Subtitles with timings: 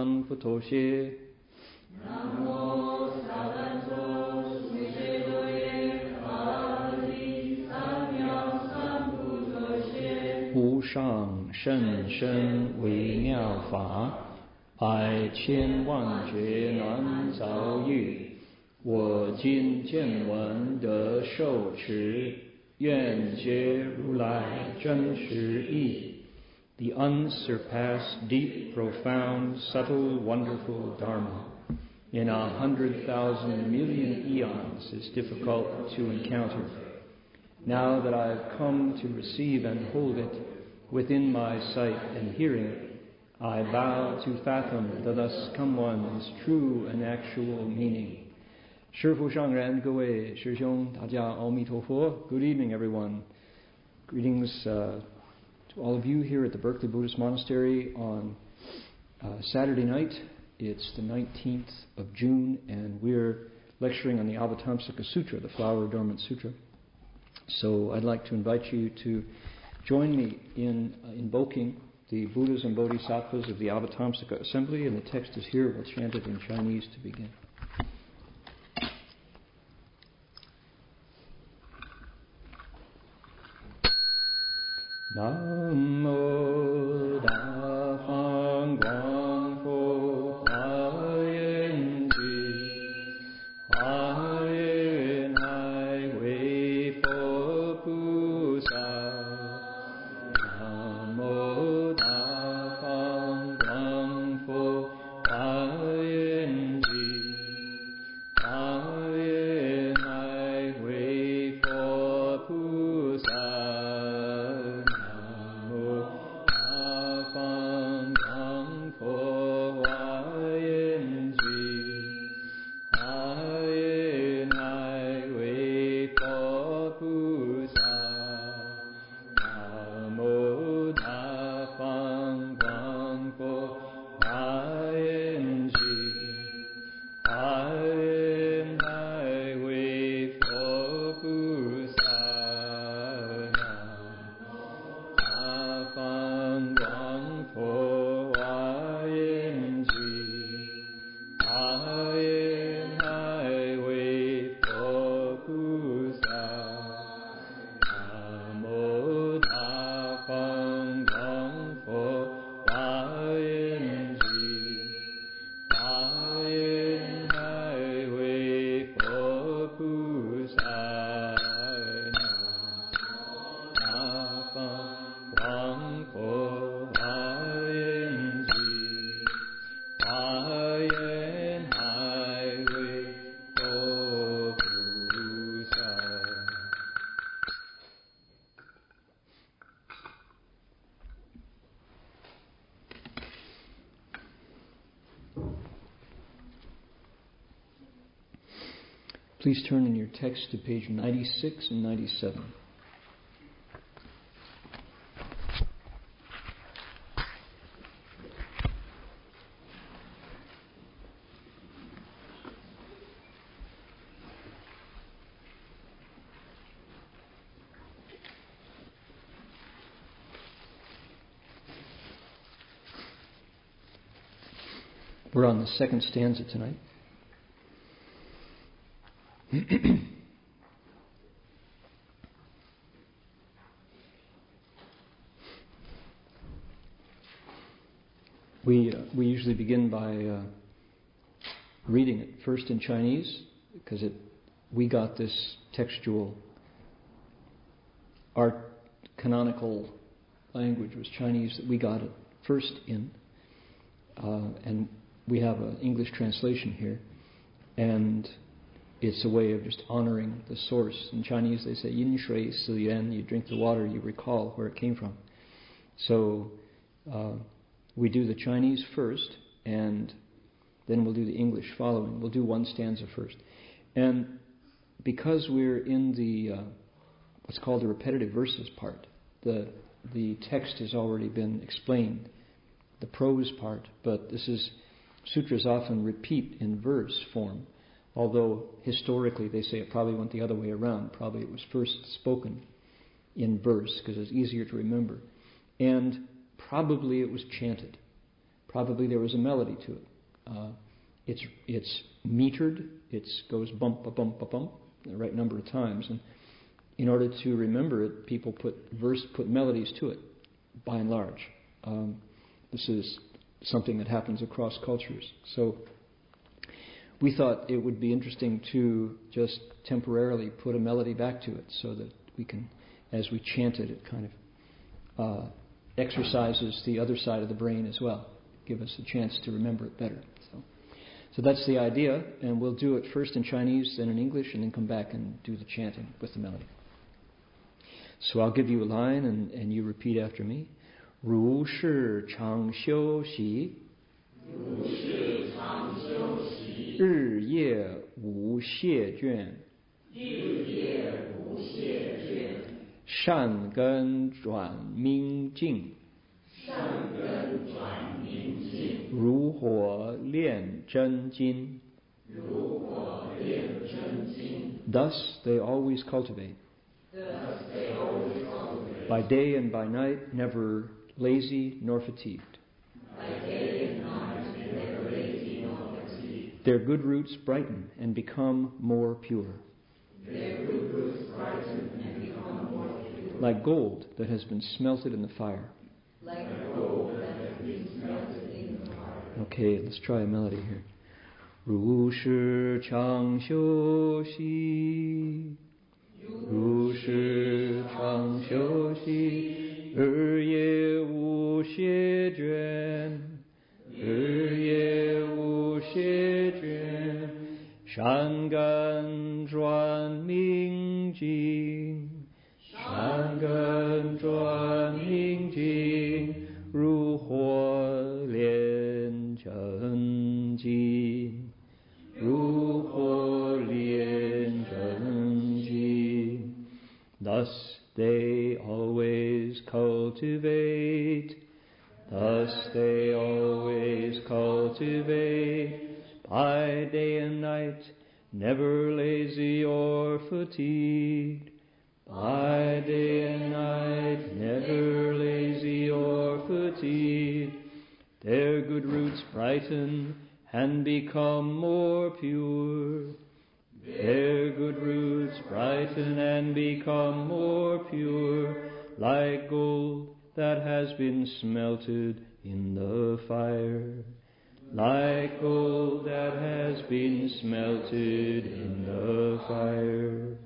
[0.00, 1.12] 三不妥协。
[2.02, 4.94] 南无萨班陀苏悉
[5.26, 8.18] 多耶阿里三藐
[8.70, 10.52] 三不妥协。
[10.54, 14.10] 无上甚深微妙法，
[14.78, 18.38] 百千万劫难遭遇。
[18.82, 22.34] 我今见闻得受持，
[22.78, 24.44] 愿解如来
[24.82, 26.09] 真实义。
[26.79, 31.45] The unsurpassed, deep, profound, subtle, wonderful Dharma
[32.11, 36.65] in a hundred thousand million eons is difficult to encounter.
[37.65, 40.33] Now that I have come to receive and hold it
[40.91, 42.73] within my sight and hearing,
[43.41, 48.17] I vow to fathom the thus come one's true and actual meaning.
[48.91, 52.09] 师父上人，各位师兄，大家阿弥陀佛。
[52.29, 53.21] Good evening, everyone.
[54.07, 55.01] Greetings uh,
[55.74, 58.34] to all of you here at the Berkeley Buddhist Monastery on
[59.22, 60.12] uh, Saturday night.
[60.58, 63.48] It's the 19th of June, and we're
[63.78, 66.50] lecturing on the Avatamsaka Sutra, the Flower Adornment Sutra.
[67.48, 69.22] So I'd like to invite you to
[69.86, 71.80] join me in uh, invoking
[72.10, 75.72] the Buddhas and Bodhisattvas of the Avatamsaka Assembly, and the text is here.
[75.72, 77.30] We'll chant it in Chinese to begin.
[85.12, 86.06] Nam
[199.40, 202.44] Please turn in your text to page 96 and 97.
[225.32, 226.76] We're on the second stanza tonight.
[238.64, 240.42] we, uh, we usually begin by uh,
[241.88, 243.42] reading it first in Chinese
[243.74, 244.12] because it,
[244.72, 246.32] we got this textual,
[248.36, 248.66] our
[249.16, 249.90] canonical
[250.52, 252.12] language was Chinese that we got it
[252.46, 253.10] first in.
[254.16, 254.88] Uh, and
[255.26, 257.00] we have an English translation here.
[257.76, 258.28] And
[259.00, 261.08] it's a way of just honoring the source.
[261.12, 263.12] In Chinese, they say yin shui si yuan.
[263.12, 265.14] You drink the water, you recall where it came from.
[266.06, 266.50] So
[267.12, 267.32] uh,
[267.96, 270.12] we do the Chinese first, and
[270.88, 272.20] then we'll do the English following.
[272.20, 273.36] We'll do one stanza first.
[273.96, 274.38] And
[275.02, 276.62] because we're in the uh,
[277.44, 279.06] what's called the repetitive verses part,
[279.42, 279.68] the
[280.14, 282.28] the text has already been explained,
[283.00, 284.70] the prose part, but this is
[285.26, 287.66] sutras often repeat in verse form,
[288.20, 291.10] although historically they say it probably went the other way around.
[291.10, 292.62] Probably it was first spoken
[293.34, 295.16] in verse because it's easier to remember.
[295.78, 296.28] And
[296.68, 297.96] probably it was chanted.
[298.68, 300.06] Probably there was a melody to it.
[300.46, 300.68] Uh,
[301.26, 304.72] it's, it's metered, it goes bump, ba bump, ba bump,
[305.06, 306.04] the right number of times.
[306.10, 306.20] And
[306.98, 310.18] in order to remember it, people put verse, put melodies to it,
[310.84, 311.40] by and large.
[311.84, 312.20] Um,
[312.70, 313.18] this is
[313.62, 315.24] something that happens across cultures.
[315.54, 315.76] So
[317.21, 321.65] we thought it would be interesting to just temporarily put a melody back to it
[321.81, 322.69] so that we can,
[323.11, 324.31] as we chant it, it kind of
[325.17, 325.45] uh,
[325.97, 328.27] exercises the other side of the brain as well,
[328.67, 330.21] give us a chance to remember it better.
[330.51, 330.63] So,
[331.35, 334.63] so that's the idea, and we'll do it first in Chinese, then in English, and
[334.63, 336.67] then come back and do the chanting with the melody.
[338.31, 340.67] So I'll give you a line, and, and you repeat after me.
[341.21, 343.73] 如是常修习，
[344.54, 349.46] 如是常修习，日夜无懈倦。
[350.12, 352.30] 日夜无懈倦。
[353.06, 355.92] 善根转明净。
[356.46, 356.76] 善
[357.12, 359.10] 根转明净。
[359.10, 361.80] 如火炼真金。
[362.28, 364.72] 如火炼真金。
[364.90, 366.56] Thus they always cultivate.
[367.12, 369.08] Thus they always cultivate.
[369.08, 372.58] By day and by night, never lazy nor fatigued.
[373.16, 373.89] By day
[376.63, 379.59] Their good roots brighten and become more pure.
[383.39, 385.69] Like gold that has been smelted in the fire.
[389.41, 390.83] Okay, let's try a melody here.
[391.65, 395.55] 如是常修习，
[396.49, 403.17] 如是常修习，日夜无懈倦，
[403.99, 405.23] 日夜
[405.90, 406.62] 无懈倦，
[407.84, 412.08] 善根转明净，
[412.60, 413.50] 善根
[438.40, 441.50] never lazy or fatigued.
[442.08, 447.54] By day and night, never lazy or fatigued.
[448.24, 450.14] Their good roots brighten
[450.54, 453.08] and become more pure.
[453.84, 458.56] Their good roots brighten and become more pure,
[458.96, 464.02] like gold that has been smelted in the fire.
[464.72, 470.36] Like gold that has been smelted in the fire.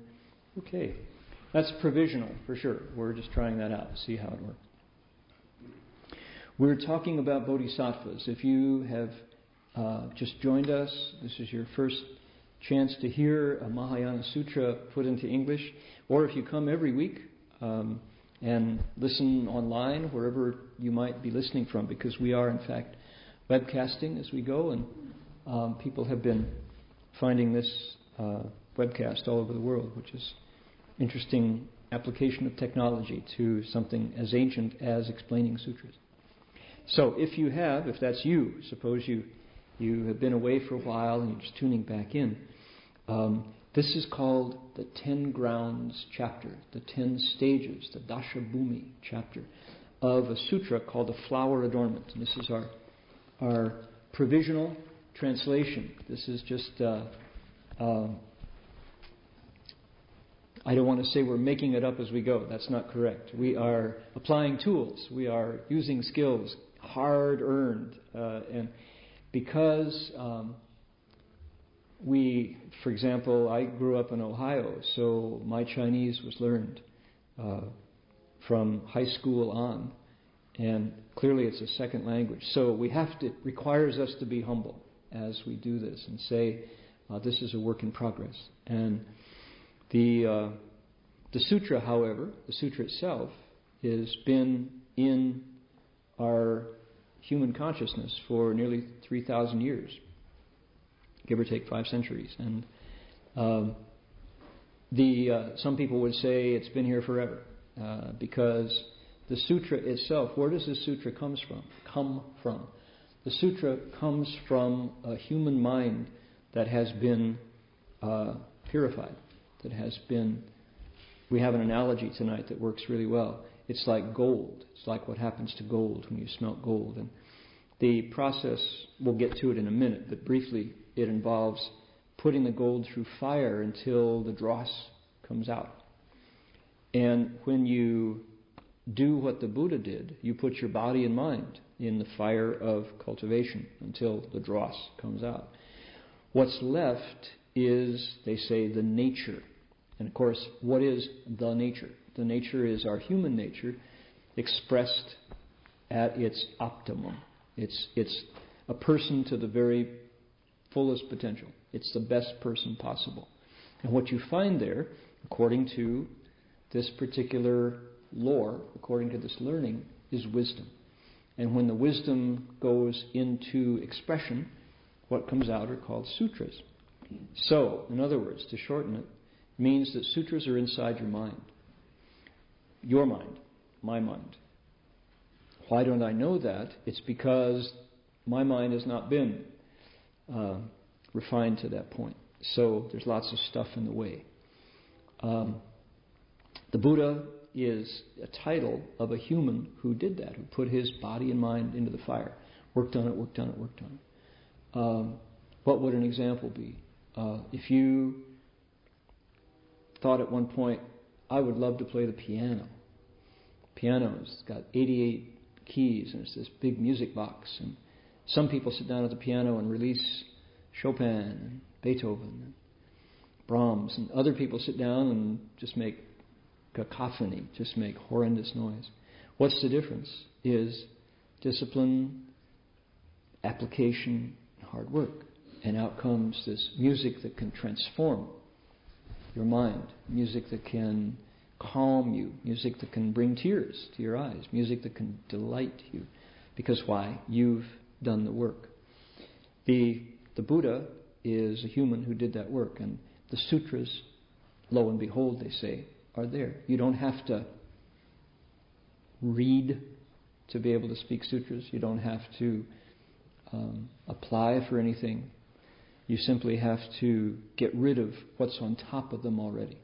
[0.57, 0.95] Okay,
[1.53, 2.77] that's provisional for sure.
[2.95, 4.57] We're just trying that out, to see how it works.
[6.57, 8.23] We're talking about bodhisattvas.
[8.25, 9.11] If you have
[9.75, 10.91] uh, just joined us,
[11.21, 12.01] this is your first
[12.67, 15.61] chance to hear a Mahayana Sutra put into English,
[16.09, 17.19] or if you come every week
[17.61, 17.99] um,
[18.41, 22.95] and listen online, wherever you might be listening from, because we are, in fact,
[23.49, 24.85] webcasting as we go, and
[25.47, 26.47] um, people have been
[27.19, 28.43] finding this uh,
[28.77, 30.33] webcast all over the world, which is
[30.99, 35.95] interesting application of technology to something as ancient as explaining sutras.
[36.87, 39.23] So, if you have, if that's you, suppose you
[39.77, 42.37] you have been away for a while and you're just tuning back in.
[43.07, 49.41] Um, this is called the Ten Grounds chapter, the Ten Stages, the Dasha Bhumi chapter
[50.01, 52.05] of a sutra called the Flower Adornment.
[52.13, 52.67] And this is our
[53.41, 53.73] our
[54.13, 54.75] provisional
[55.13, 55.91] translation.
[56.09, 56.71] This is just.
[56.79, 57.05] Uh,
[57.79, 58.07] uh,
[60.67, 62.47] I don't want to say we're making it up as we go.
[62.49, 63.31] That's not correct.
[63.37, 65.07] We are applying tools.
[65.11, 68.69] We are using skills, hard earned, uh, and
[69.31, 70.55] because um,
[72.03, 76.81] we, for example, I grew up in Ohio, so my Chinese was learned
[77.39, 77.61] uh,
[78.47, 79.91] from high school on,
[80.57, 82.41] and clearly it's a second language.
[82.51, 84.79] So we have to, it requires us to be humble
[85.11, 86.65] as we do this and say,
[87.09, 88.35] uh, this is a work in progress.
[88.67, 89.05] And
[89.91, 90.49] the, uh,
[91.33, 93.29] the sutra, however, the sutra itself,
[93.83, 95.43] has been in
[96.19, 96.67] our
[97.21, 99.91] human consciousness for nearly 3,000 years,
[101.27, 102.33] give or take five centuries.
[102.39, 102.65] And
[103.35, 103.75] um,
[104.91, 107.39] the uh, some people would say it's been here forever
[107.81, 108.83] uh, because
[109.29, 110.31] the sutra itself.
[110.35, 111.63] Where does the sutra comes from?
[111.91, 112.67] Come from?
[113.23, 116.07] The sutra comes from a human mind
[116.53, 117.37] that has been
[118.01, 118.35] uh,
[118.69, 119.15] purified,
[119.63, 120.43] that has been.
[121.31, 123.43] We have an analogy tonight that works really well.
[123.67, 124.63] It's like gold.
[124.75, 126.97] It's like what happens to gold when you smelt gold.
[126.97, 127.09] And
[127.79, 128.63] the process,
[128.99, 131.67] we'll get to it in a minute, but briefly, it involves
[132.17, 134.69] putting the gold through fire until the dross
[135.27, 135.81] comes out.
[136.93, 138.21] And when you
[138.93, 142.85] do what the Buddha did, you put your body and mind in the fire of
[143.03, 145.49] cultivation until the dross comes out.
[146.33, 149.41] What's left is, they say, the nature.
[149.97, 151.07] And of course, what is
[151.39, 151.89] the nature?
[152.15, 153.75] The nature is our human nature
[154.37, 155.15] expressed
[155.89, 157.17] at its optimum.
[157.57, 158.23] It's, it's
[158.67, 159.89] a person to the very
[160.73, 161.47] fullest potential.
[161.73, 163.27] It's the best person possible.
[163.83, 164.87] And what you find there,
[165.23, 166.05] according to
[166.71, 167.75] this particular
[168.15, 170.67] lore, according to this learning, is wisdom.
[171.37, 174.49] And when the wisdom goes into expression,
[175.09, 176.55] what comes out are called sutras.
[177.35, 179.05] So, in other words, to shorten it,
[179.57, 181.41] means that sutras are inside your mind.
[182.81, 183.39] Your mind,
[183.81, 184.37] my mind.
[185.67, 186.69] Why don't I know that?
[186.85, 187.71] It's because
[188.25, 189.43] my mind has not been
[190.33, 190.57] uh,
[191.13, 192.15] refined to that point.
[192.53, 194.23] So there's lots of stuff in the way.
[195.21, 195.61] Um,
[196.71, 197.23] the Buddha
[197.55, 201.73] is a title of a human who did that, who put his body and mind
[201.73, 202.33] into the fire,
[202.73, 204.77] worked on it, worked on it, worked on it.
[204.77, 205.13] Um,
[205.63, 206.77] what would an example be?
[207.15, 208.15] Uh, if you
[210.01, 210.81] thought at one point,
[211.29, 212.67] I would love to play the piano.
[213.75, 215.35] Piano's got 88
[215.65, 217.49] keys and it's this big music box.
[217.59, 217.75] And
[218.27, 220.23] some people sit down at the piano and release
[220.81, 222.53] Chopin and Beethoven and
[223.47, 225.97] Brahms, and other people sit down and just make
[226.75, 228.89] cacophony, just make horrendous noise.
[229.37, 230.09] What's the difference?
[230.43, 230.85] Is
[231.41, 232.23] discipline,
[233.43, 234.35] application,
[234.67, 235.25] hard work.
[235.63, 238.27] And out comes this music that can transform
[239.35, 241.17] your mind, music that can
[241.59, 246.05] calm you, music that can bring tears to your eyes, music that can delight you.
[246.55, 247.19] Because why?
[247.27, 247.65] You've
[248.03, 248.69] done the work.
[249.65, 250.03] The,
[250.35, 250.85] the Buddha
[251.23, 252.99] is a human who did that work, and
[253.31, 254.01] the sutras,
[254.69, 256.55] lo and behold, they say, are there.
[256.67, 257.45] You don't have to
[259.21, 259.81] read
[260.49, 262.63] to be able to speak sutras, you don't have to
[263.51, 265.29] um, apply for anything.
[266.07, 269.79] You simply have to get rid of what's on top of them already.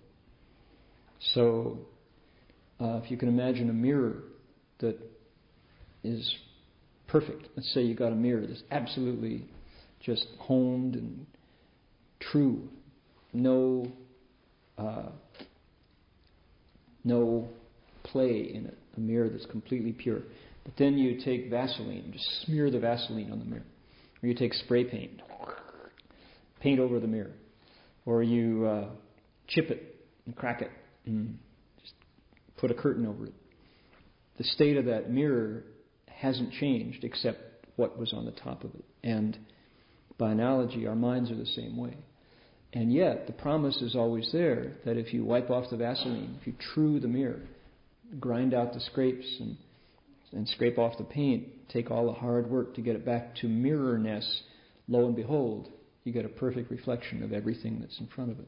[1.34, 1.80] So,
[2.80, 4.24] uh, if you can imagine a mirror
[4.80, 4.98] that
[6.04, 6.36] is
[7.08, 9.46] perfect, let's say you got a mirror that's absolutely
[10.00, 11.26] just honed and
[12.20, 12.70] true,
[13.34, 13.92] no,
[14.78, 15.10] uh,
[17.04, 17.50] no
[18.04, 20.22] play in it, a mirror that's completely pure.
[20.64, 23.66] But then you take Vaseline, just smear the Vaseline on the mirror,
[24.22, 25.22] or you take spray paint,
[26.60, 27.34] paint over the mirror,
[28.06, 28.90] or you uh,
[29.48, 30.72] chip it and crack it
[31.06, 31.38] and
[31.82, 31.94] just
[32.58, 33.34] put a curtain over it.
[34.38, 35.64] The state of that mirror
[36.08, 38.86] hasn't changed except what was on the top of it.
[39.04, 39.38] And
[40.18, 41.98] by analogy, our minds are the same way.
[42.74, 46.48] And yet, the promise is always there that if you wipe off the Vaseline, if
[46.48, 47.42] you true the mirror,
[48.20, 49.58] grind out the scrapes and,
[50.32, 53.48] and scrape off the paint, take all the hard work to get it back to
[53.48, 54.26] mirrorness,
[54.88, 55.70] lo and behold,
[56.06, 58.48] you get a perfect reflection of everything that's in front of it.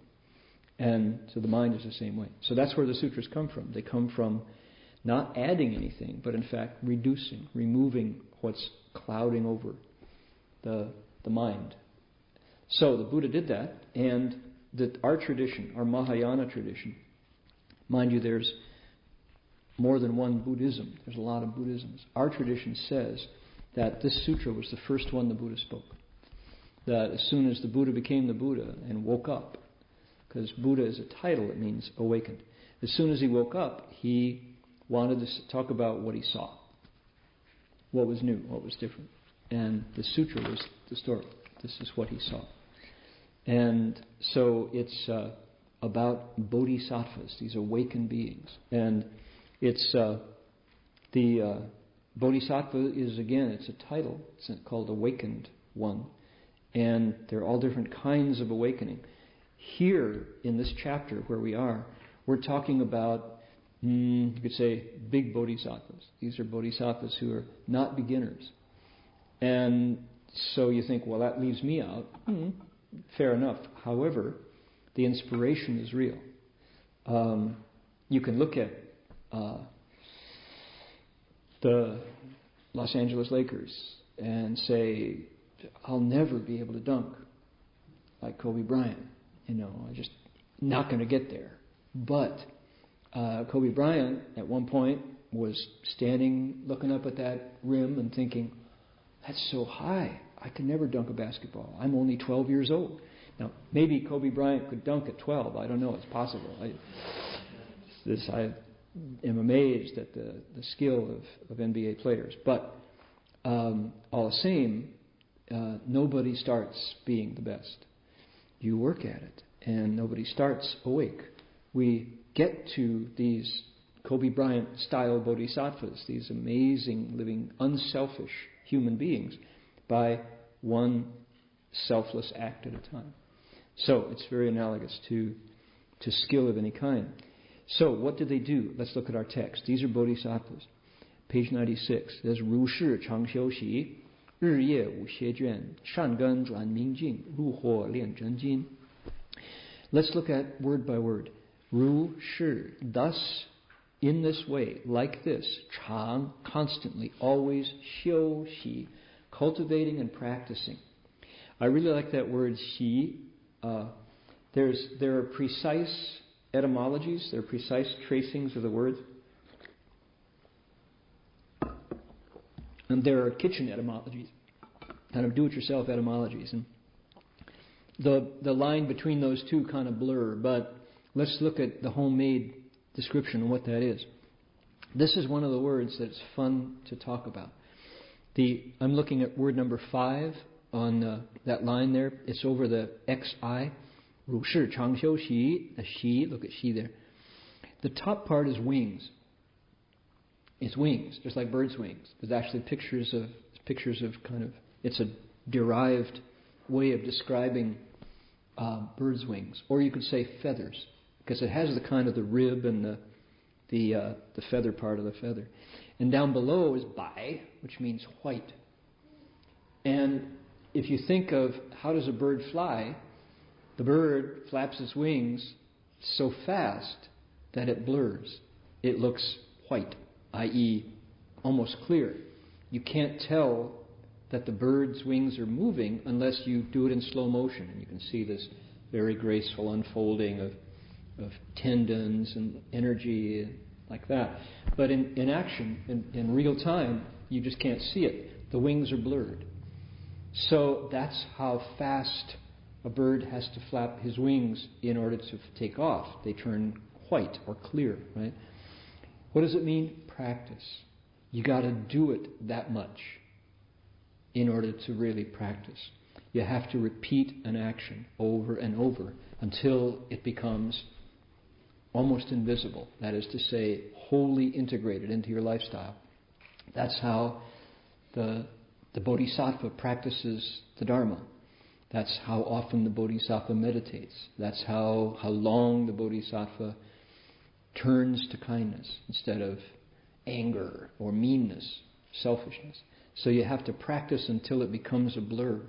[0.79, 2.27] And so the mind is the same way.
[2.41, 3.71] So that's where the sutras come from.
[3.73, 4.41] They come from
[5.03, 9.75] not adding anything, but in fact reducing, removing what's clouding over
[10.63, 10.89] the,
[11.23, 11.75] the mind.
[12.69, 14.35] So the Buddha did that, and
[14.73, 16.95] that our tradition, our Mahayana tradition,
[17.89, 18.51] mind you, there's
[19.77, 20.97] more than one Buddhism.
[21.05, 22.01] There's a lot of Buddhisms.
[22.15, 23.25] Our tradition says
[23.75, 25.83] that this sutra was the first one the Buddha spoke.
[26.85, 29.57] That as soon as the Buddha became the Buddha and woke up,
[30.27, 32.39] because Buddha is a title, it means awakened.
[32.81, 34.55] As soon as he woke up, he
[34.89, 36.57] wanted to talk about what he saw,
[37.91, 39.09] what was new, what was different.
[39.51, 41.25] And the sutra was the story.
[41.63, 42.45] This is what he saw.
[43.47, 43.99] And
[44.33, 45.31] so it's uh,
[45.81, 48.49] about bodhisattvas, these awakened beings.
[48.71, 49.05] And
[49.61, 50.19] it's uh,
[51.13, 51.55] the uh,
[52.15, 54.19] bodhisattva is, again, it's a title.
[54.37, 56.05] It's called Awakened One.
[56.75, 58.99] And there are all different kinds of awakening.
[59.57, 61.85] Here, in this chapter where we are,
[62.25, 63.39] we're talking about,
[63.83, 66.03] mm, you could say, big bodhisattvas.
[66.19, 68.51] These are bodhisattvas who are not beginners.
[69.41, 69.99] And
[70.55, 72.05] so you think, well, that leaves me out.
[72.27, 72.53] Mm,
[73.17, 73.57] fair enough.
[73.83, 74.35] However,
[74.95, 76.17] the inspiration is real.
[77.05, 77.57] Um,
[78.09, 78.71] you can look at
[79.31, 79.57] uh,
[81.61, 81.99] the
[82.73, 83.75] Los Angeles Lakers
[84.17, 85.17] and say,
[85.85, 87.15] I'll never be able to dunk
[88.21, 88.97] like Kobe Bryant.
[89.47, 90.11] You know, I'm just
[90.61, 91.51] not going to get there.
[91.93, 92.37] But
[93.13, 98.51] uh, Kobe Bryant at one point was standing looking up at that rim and thinking,
[99.25, 100.19] that's so high.
[100.41, 101.75] I can never dunk a basketball.
[101.79, 103.01] I'm only 12 years old.
[103.39, 105.55] Now, maybe Kobe Bryant could dunk at 12.
[105.55, 105.95] I don't know.
[105.95, 106.55] It's possible.
[106.61, 106.73] I,
[108.05, 108.53] this, I
[109.23, 111.03] am amazed at the, the skill
[111.49, 112.33] of, of NBA players.
[112.45, 112.75] But
[113.45, 114.89] um, all the same,
[115.49, 117.85] uh, nobody starts being the best.
[118.59, 121.21] You work at it, and nobody starts awake.
[121.73, 123.63] We get to these
[124.05, 128.31] Kobe Bryant style bodhisattvas, these amazing, living, unselfish
[128.65, 129.33] human beings
[129.87, 130.19] by
[130.61, 131.11] one
[131.71, 133.13] selfless act at a time.
[133.75, 135.33] So it's very analogous to,
[136.01, 137.09] to skill of any kind.
[137.67, 138.73] So what did they do?
[138.77, 139.63] Let's look at our text.
[139.65, 140.63] These are bodhisattvas.
[141.29, 143.95] Page 96 says, 如是常修习,
[144.39, 148.65] 日夜无邪倦,善根转明净,入火炼真金.
[149.91, 151.29] Let's look at word by word.
[151.71, 153.15] 如是, thus
[154.03, 155.45] in this way, like this,
[155.87, 157.71] Chang, constantly, always,
[158.03, 158.89] Xiu, Xi,
[159.31, 160.77] cultivating and practicing.
[161.61, 163.21] I really like that word Xi.
[163.63, 163.85] Uh,
[164.53, 166.19] there's, there are precise
[166.53, 168.95] etymologies, there are precise tracings of the word,
[172.89, 174.27] And there are kitchen etymologies,
[175.13, 176.53] kind of do it yourself etymologies.
[176.53, 176.65] And
[177.97, 180.75] the, the line between those two kind of blur, but
[181.15, 182.62] let's look at the homemade
[182.94, 184.04] description of what that is.
[184.94, 187.50] This is one of the words that's fun to talk about.
[188.34, 190.34] The, I'm looking at word number five
[190.72, 192.12] on uh, that line there.
[192.26, 193.70] It's over the XI.
[194.28, 196.90] 如是长修习, the she, look at she there.
[197.80, 199.08] The top part is wings.
[200.60, 202.06] It's wings, just like birds' wings.
[202.20, 203.24] There's actually pictures of
[203.64, 204.50] pictures of kind of
[204.82, 205.06] it's a
[205.48, 206.20] derived
[206.68, 207.76] way of describing
[208.58, 210.86] uh, birds' wings, or you could say feathers,
[211.23, 212.97] because it has the kind of the rib and the
[213.69, 215.47] the uh, the feather part of the feather.
[215.99, 218.51] And down below is bai, which means white.
[219.85, 220.27] And
[220.73, 222.95] if you think of how does a bird fly,
[223.77, 225.53] the bird flaps its wings
[226.17, 227.09] so fast
[227.53, 228.39] that it blurs.
[228.81, 229.37] It looks
[229.69, 229.95] white,
[230.33, 230.85] i.e.,
[231.43, 232.15] almost clear.
[232.69, 233.71] You can't tell
[234.31, 237.69] that the bird's wings are moving unless you do it in slow motion.
[237.69, 238.47] And you can see this
[238.91, 240.51] very graceful unfolding of,
[241.19, 243.49] of tendons and energy
[243.89, 244.39] like that.
[244.75, 248.51] But in, in action, in, in real time, you just can't see it.
[248.51, 249.45] The wings are blurred.
[250.49, 252.35] So that's how fast
[252.85, 256.07] a bird has to flap his wings in order to take off.
[256.25, 258.33] They turn white or clear, right?
[259.31, 260.01] What does it mean?
[260.07, 260.63] Practice.
[261.31, 262.99] You got to do it that much
[264.33, 265.79] in order to really practice.
[266.31, 270.83] You have to repeat an action over and over until it becomes
[271.93, 272.87] almost invisible.
[273.01, 275.95] That is to say, wholly integrated into your lifestyle.
[276.75, 277.41] That's how
[278.15, 278.45] the,
[278.93, 281.19] the Bodhisattva practices the Dharma.
[281.91, 284.15] That's how often the Bodhisattva meditates.
[284.39, 286.75] That's how, how long the Bodhisattva
[287.75, 289.59] turns to kindness instead of
[290.25, 291.81] anger or meanness,
[292.21, 292.81] selfishness.
[293.15, 295.61] So you have to practice until it becomes a blur.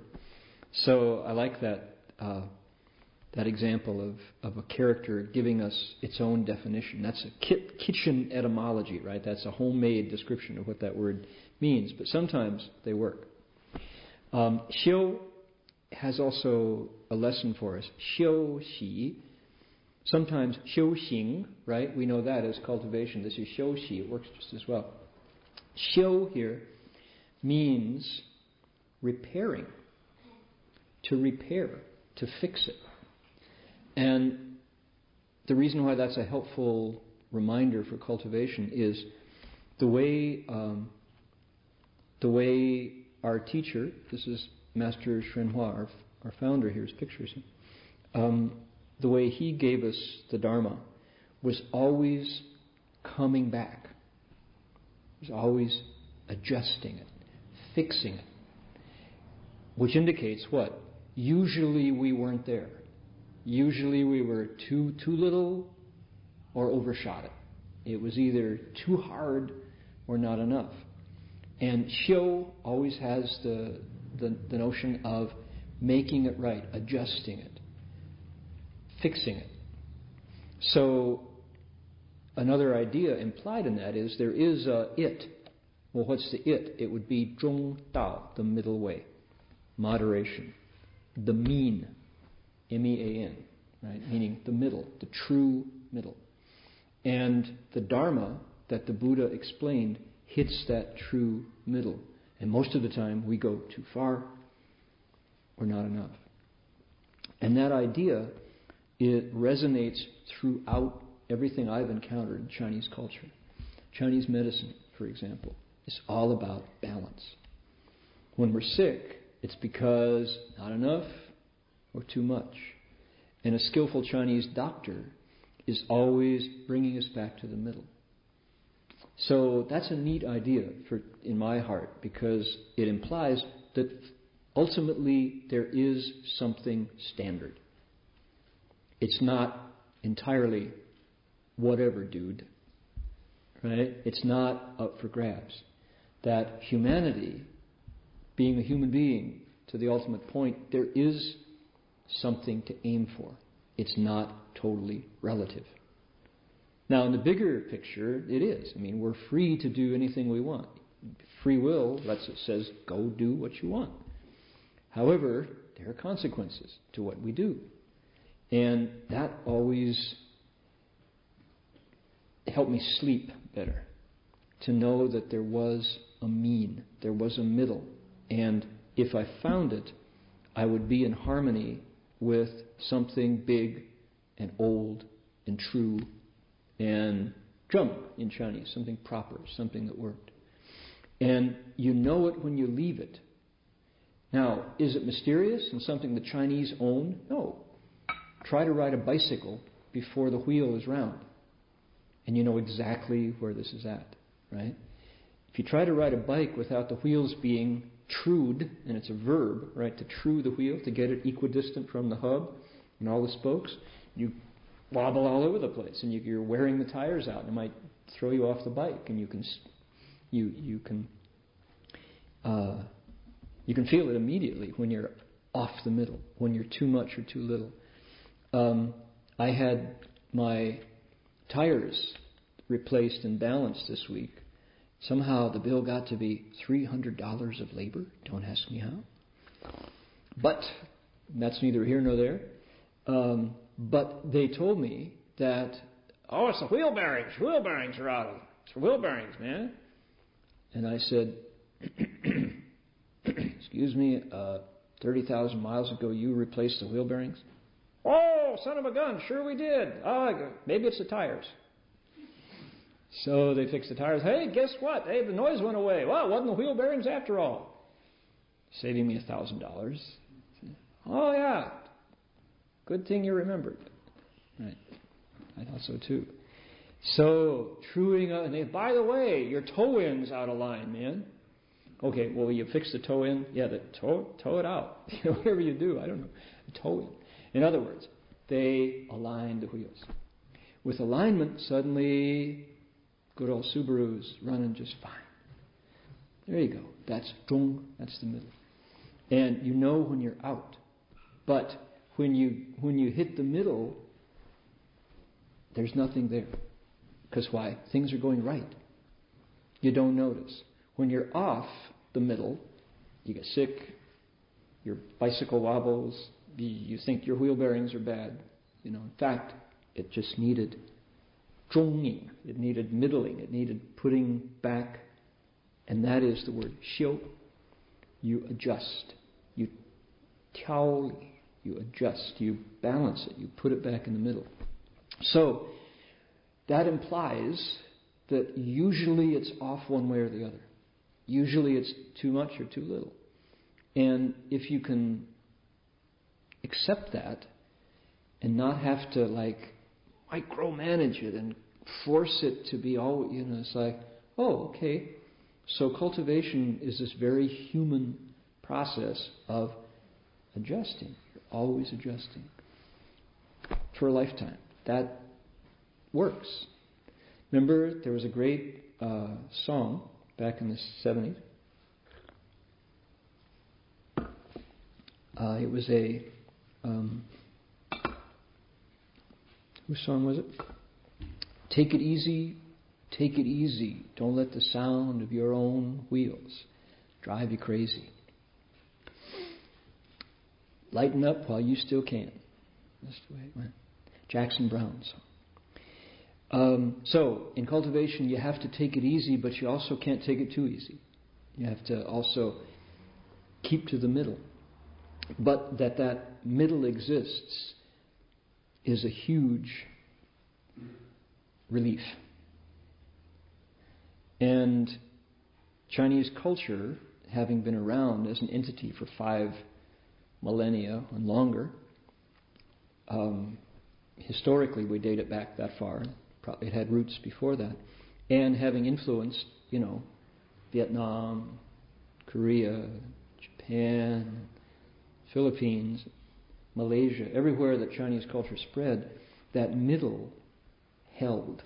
[0.71, 2.41] So I like that uh,
[3.35, 4.15] that example of,
[4.49, 7.01] of a character giving us its own definition.
[7.01, 9.23] That's a ki- kitchen etymology, right?
[9.23, 11.27] That's a homemade description of what that word
[11.59, 11.91] means.
[11.91, 13.27] But sometimes they work.
[14.31, 14.61] Um,
[15.91, 17.85] has also a lesson for us.
[18.17, 19.17] Xiu xi.
[20.05, 21.95] Sometimes xiu xing, right?
[21.95, 23.23] We know that as cultivation.
[23.23, 23.99] This is xiu xi.
[23.99, 24.93] It works just as well.
[25.95, 26.61] Xiu here
[27.41, 28.21] means
[29.01, 29.65] repairing,
[31.03, 31.69] to repair,
[32.17, 32.75] to fix it.
[33.95, 34.57] And
[35.47, 39.03] the reason why that's a helpful reminder for cultivation is
[39.79, 40.89] the way um,
[42.21, 42.91] the way
[43.23, 45.87] our teacher, this is Master Hsuan our,
[46.23, 47.33] our founder here's pictures,
[48.13, 48.53] um,
[48.99, 49.95] the way he gave us
[50.31, 50.77] the Dharma
[51.41, 52.41] was always
[53.03, 53.89] coming back.
[55.21, 55.81] Was always
[56.29, 57.07] adjusting it,
[57.73, 58.25] fixing it.
[59.75, 60.79] Which indicates what?
[61.15, 62.69] Usually we weren't there.
[63.45, 65.67] Usually we were too too little
[66.55, 67.31] or overshot it.
[67.85, 69.51] It was either too hard
[70.07, 70.71] or not enough.
[71.61, 73.79] And xiu always has the,
[74.19, 75.29] the, the notion of
[75.79, 77.59] making it right, adjusting it,
[79.01, 79.49] fixing it.
[80.59, 81.27] So,
[82.35, 85.23] another idea implied in that is there is a it.
[85.93, 86.75] Well, what's the it?
[86.79, 89.05] It would be zhong dao, the middle way,
[89.77, 90.53] moderation,
[91.15, 91.87] the mean,
[92.71, 93.37] M E A N,
[93.83, 94.07] right?
[94.09, 96.15] Meaning the middle, the true middle.
[97.03, 98.37] And the Dharma
[98.69, 101.99] that the Buddha explained hits that true middle.
[102.39, 104.23] And most of the time we go too far
[105.57, 106.11] or not enough.
[107.41, 108.27] And that idea,
[108.99, 110.01] it resonates
[110.39, 113.27] throughout everything I've encountered in Chinese culture.
[113.97, 115.55] Chinese medicine, for example,
[115.87, 117.23] is all about balance.
[118.35, 121.05] When we're sick, it's because not enough
[121.95, 122.55] or too much.
[123.43, 125.05] And a skillful Chinese doctor
[125.67, 127.83] is always bringing us back to the middle.
[129.17, 133.43] So that's a neat idea for, in my heart because it implies
[133.75, 133.89] that
[134.55, 137.59] ultimately there is something standard.
[138.99, 139.59] It's not
[140.03, 140.71] entirely
[141.55, 142.45] whatever, dude.
[143.63, 143.95] Right?
[144.05, 145.53] It's not up for grabs.
[146.23, 147.41] That humanity,
[148.35, 151.35] being a human being to the ultimate point, there is
[152.07, 153.31] something to aim for.
[153.77, 155.65] It's not totally relative.
[156.87, 158.71] Now, in the bigger picture, it is.
[158.75, 160.67] I mean, we're free to do anything we want.
[161.43, 163.91] Free will lets it says, go do what you want.
[164.89, 167.57] However, there are consequences to what we do.
[168.51, 170.15] And that always
[172.47, 173.83] helped me sleep better.
[174.61, 177.83] To know that there was a mean, there was a middle.
[178.31, 178.65] And
[178.95, 179.91] if I found it,
[180.55, 181.81] I would be in harmony
[182.19, 182.49] with
[182.89, 183.83] something big
[184.37, 185.03] and old
[185.47, 185.99] and true
[186.79, 187.33] and
[187.73, 190.31] zheng in Chinese, something proper, something that worked.
[191.21, 193.19] And you know it when you leave it.
[194.33, 197.21] Now, is it mysterious and something the Chinese own?
[197.29, 197.57] No.
[198.43, 199.61] Try to ride a bicycle
[199.93, 201.19] before the wheel is round.
[202.27, 204.15] And you know exactly where this is at,
[204.51, 204.75] right?
[205.51, 209.13] If you try to ride a bike without the wheels being trued, and it's a
[209.13, 212.51] verb, right, to true the wheel, to get it equidistant from the hub
[212.99, 213.75] and all the spokes,
[214.15, 214.31] you
[214.91, 217.73] wobble all over the place, and you, are wearing the tires out, and it might
[218.17, 219.43] throw you off the bike, and you can
[220.31, 221.07] you you can
[222.43, 222.83] uh,
[223.65, 225.11] you can feel it immediately when you're
[225.53, 227.71] off the middle, when you're too much or too little.
[228.53, 228.93] Um,
[229.39, 229.95] I had
[230.33, 230.79] my
[231.49, 232.13] tires
[232.67, 234.33] replaced and balanced this week.
[235.07, 238.05] Somehow the bill got to be $300 of labor.
[238.25, 239.69] Don't ask me how.
[240.41, 240.61] But
[241.35, 242.41] that's neither here nor there.
[243.07, 245.75] Um, but they told me that,
[246.29, 247.33] oh, it's the wheel bearings.
[247.39, 248.41] Wheel bearings are out.
[248.65, 249.73] It's the wheel bearings, man.
[250.73, 251.35] And I said,
[253.25, 254.59] excuse me, uh,
[255.01, 257.37] 30,000 miles ago you replaced the wheel bearings?
[258.03, 259.93] Oh, son of a gun, sure we did.
[260.03, 261.45] Oh, maybe it's the tires.
[263.23, 264.21] So they fixed the tires.
[264.21, 265.05] Hey, guess what?
[265.05, 266.05] Hey, the noise went away.
[266.05, 267.85] Well, it wasn't the wheel bearings after all.
[268.81, 270.03] Saving me a thousand dollars.
[271.07, 271.69] Oh yeah,
[272.85, 273.77] Good thing you remembered.
[274.59, 274.77] Right.
[275.59, 276.25] I thought so too.
[277.15, 281.25] So, truing up, and by the way, your toe end's out of line, man.
[282.03, 283.45] Okay, well, you fix the toe in?
[283.53, 284.99] Yeah, the toe, toe it out.
[285.23, 286.27] Whatever you do, I don't know.
[286.81, 286.99] Toe
[287.53, 287.59] in.
[287.59, 288.07] In other words,
[288.49, 290.03] they aligned the wheels.
[290.83, 292.65] With alignment, suddenly,
[293.35, 295.11] good old Subaru's running just fine.
[296.47, 296.85] There you go.
[297.07, 298.49] That's zhong, that's the middle.
[299.31, 300.75] And you know when you're out.
[301.45, 301.71] But
[302.15, 303.95] when you when you hit the middle,
[305.75, 306.47] there's nothing there.
[307.29, 307.77] Because why?
[307.91, 308.75] Things are going right.
[309.81, 310.61] You don't notice.
[310.95, 311.67] When you're off
[312.13, 312.57] the middle,
[313.23, 313.69] you get sick,
[314.83, 318.39] your bicycle wobbles, you think your wheel bearings are bad.
[318.83, 319.53] You know, in fact,
[319.95, 320.77] it just needed
[321.75, 322.29] zhonging.
[322.45, 323.39] It needed middling.
[323.39, 324.99] It needed putting back.
[325.87, 327.19] And that is the word xiu.
[328.21, 329.13] You adjust.
[329.55, 329.67] You
[330.55, 331.35] tiaoli
[331.65, 334.45] you adjust, you balance it, you put it back in the middle.
[335.21, 335.65] So,
[336.69, 337.77] that implies
[338.29, 340.61] that usually it's off one way or the other.
[341.25, 343.11] Usually it's too much or too little.
[343.95, 345.27] And if you can
[346.63, 347.45] accept that
[348.41, 349.73] and not have to like
[350.31, 351.55] micromanage it and
[352.03, 353.97] force it to be all, you know, it's like,
[354.37, 355.09] oh, okay.
[355.67, 358.17] So cultivation is this very human
[358.63, 359.71] process of
[360.55, 361.15] adjusting.
[361.33, 362.43] You're always adjusting
[363.99, 364.57] for a lifetime.
[364.85, 365.21] That
[366.13, 366.65] works.
[367.51, 369.27] Remember, there was a great uh,
[369.65, 371.35] song back in the 70s.
[375.37, 376.23] Uh, it was a.
[376.83, 377.23] Um,
[379.87, 380.45] whose song was it?
[381.75, 382.55] Take it easy,
[383.11, 384.05] take it easy.
[384.15, 386.63] Don't let the sound of your own wheels
[387.21, 388.09] drive you crazy.
[390.91, 392.31] Lighten up while you still can.
[393.03, 393.71] That's the way it went.
[394.29, 395.21] Jackson Browne song.
[396.51, 400.39] Um, so, in cultivation, you have to take it easy, but you also can't take
[400.39, 400.99] it too easy.
[401.57, 402.55] You have to also
[403.63, 404.37] keep to the middle.
[405.37, 407.73] But that that middle exists
[408.85, 409.85] is a huge
[411.69, 412.01] relief.
[414.39, 414.89] And
[415.89, 416.97] Chinese culture,
[417.31, 419.51] having been around as an entity for five
[420.41, 421.69] millennia and longer,
[423.07, 423.57] um,
[424.17, 426.03] historically we date it back that far.
[426.41, 427.75] Probably it had roots before that,
[428.29, 430.01] and having influenced, you know,
[430.71, 431.59] Vietnam,
[432.25, 432.87] Korea,
[433.41, 434.47] Japan,
[435.33, 436.05] Philippines,
[436.75, 439.09] Malaysia, everywhere that Chinese culture spread,
[439.53, 440.29] that middle
[441.15, 441.63] held.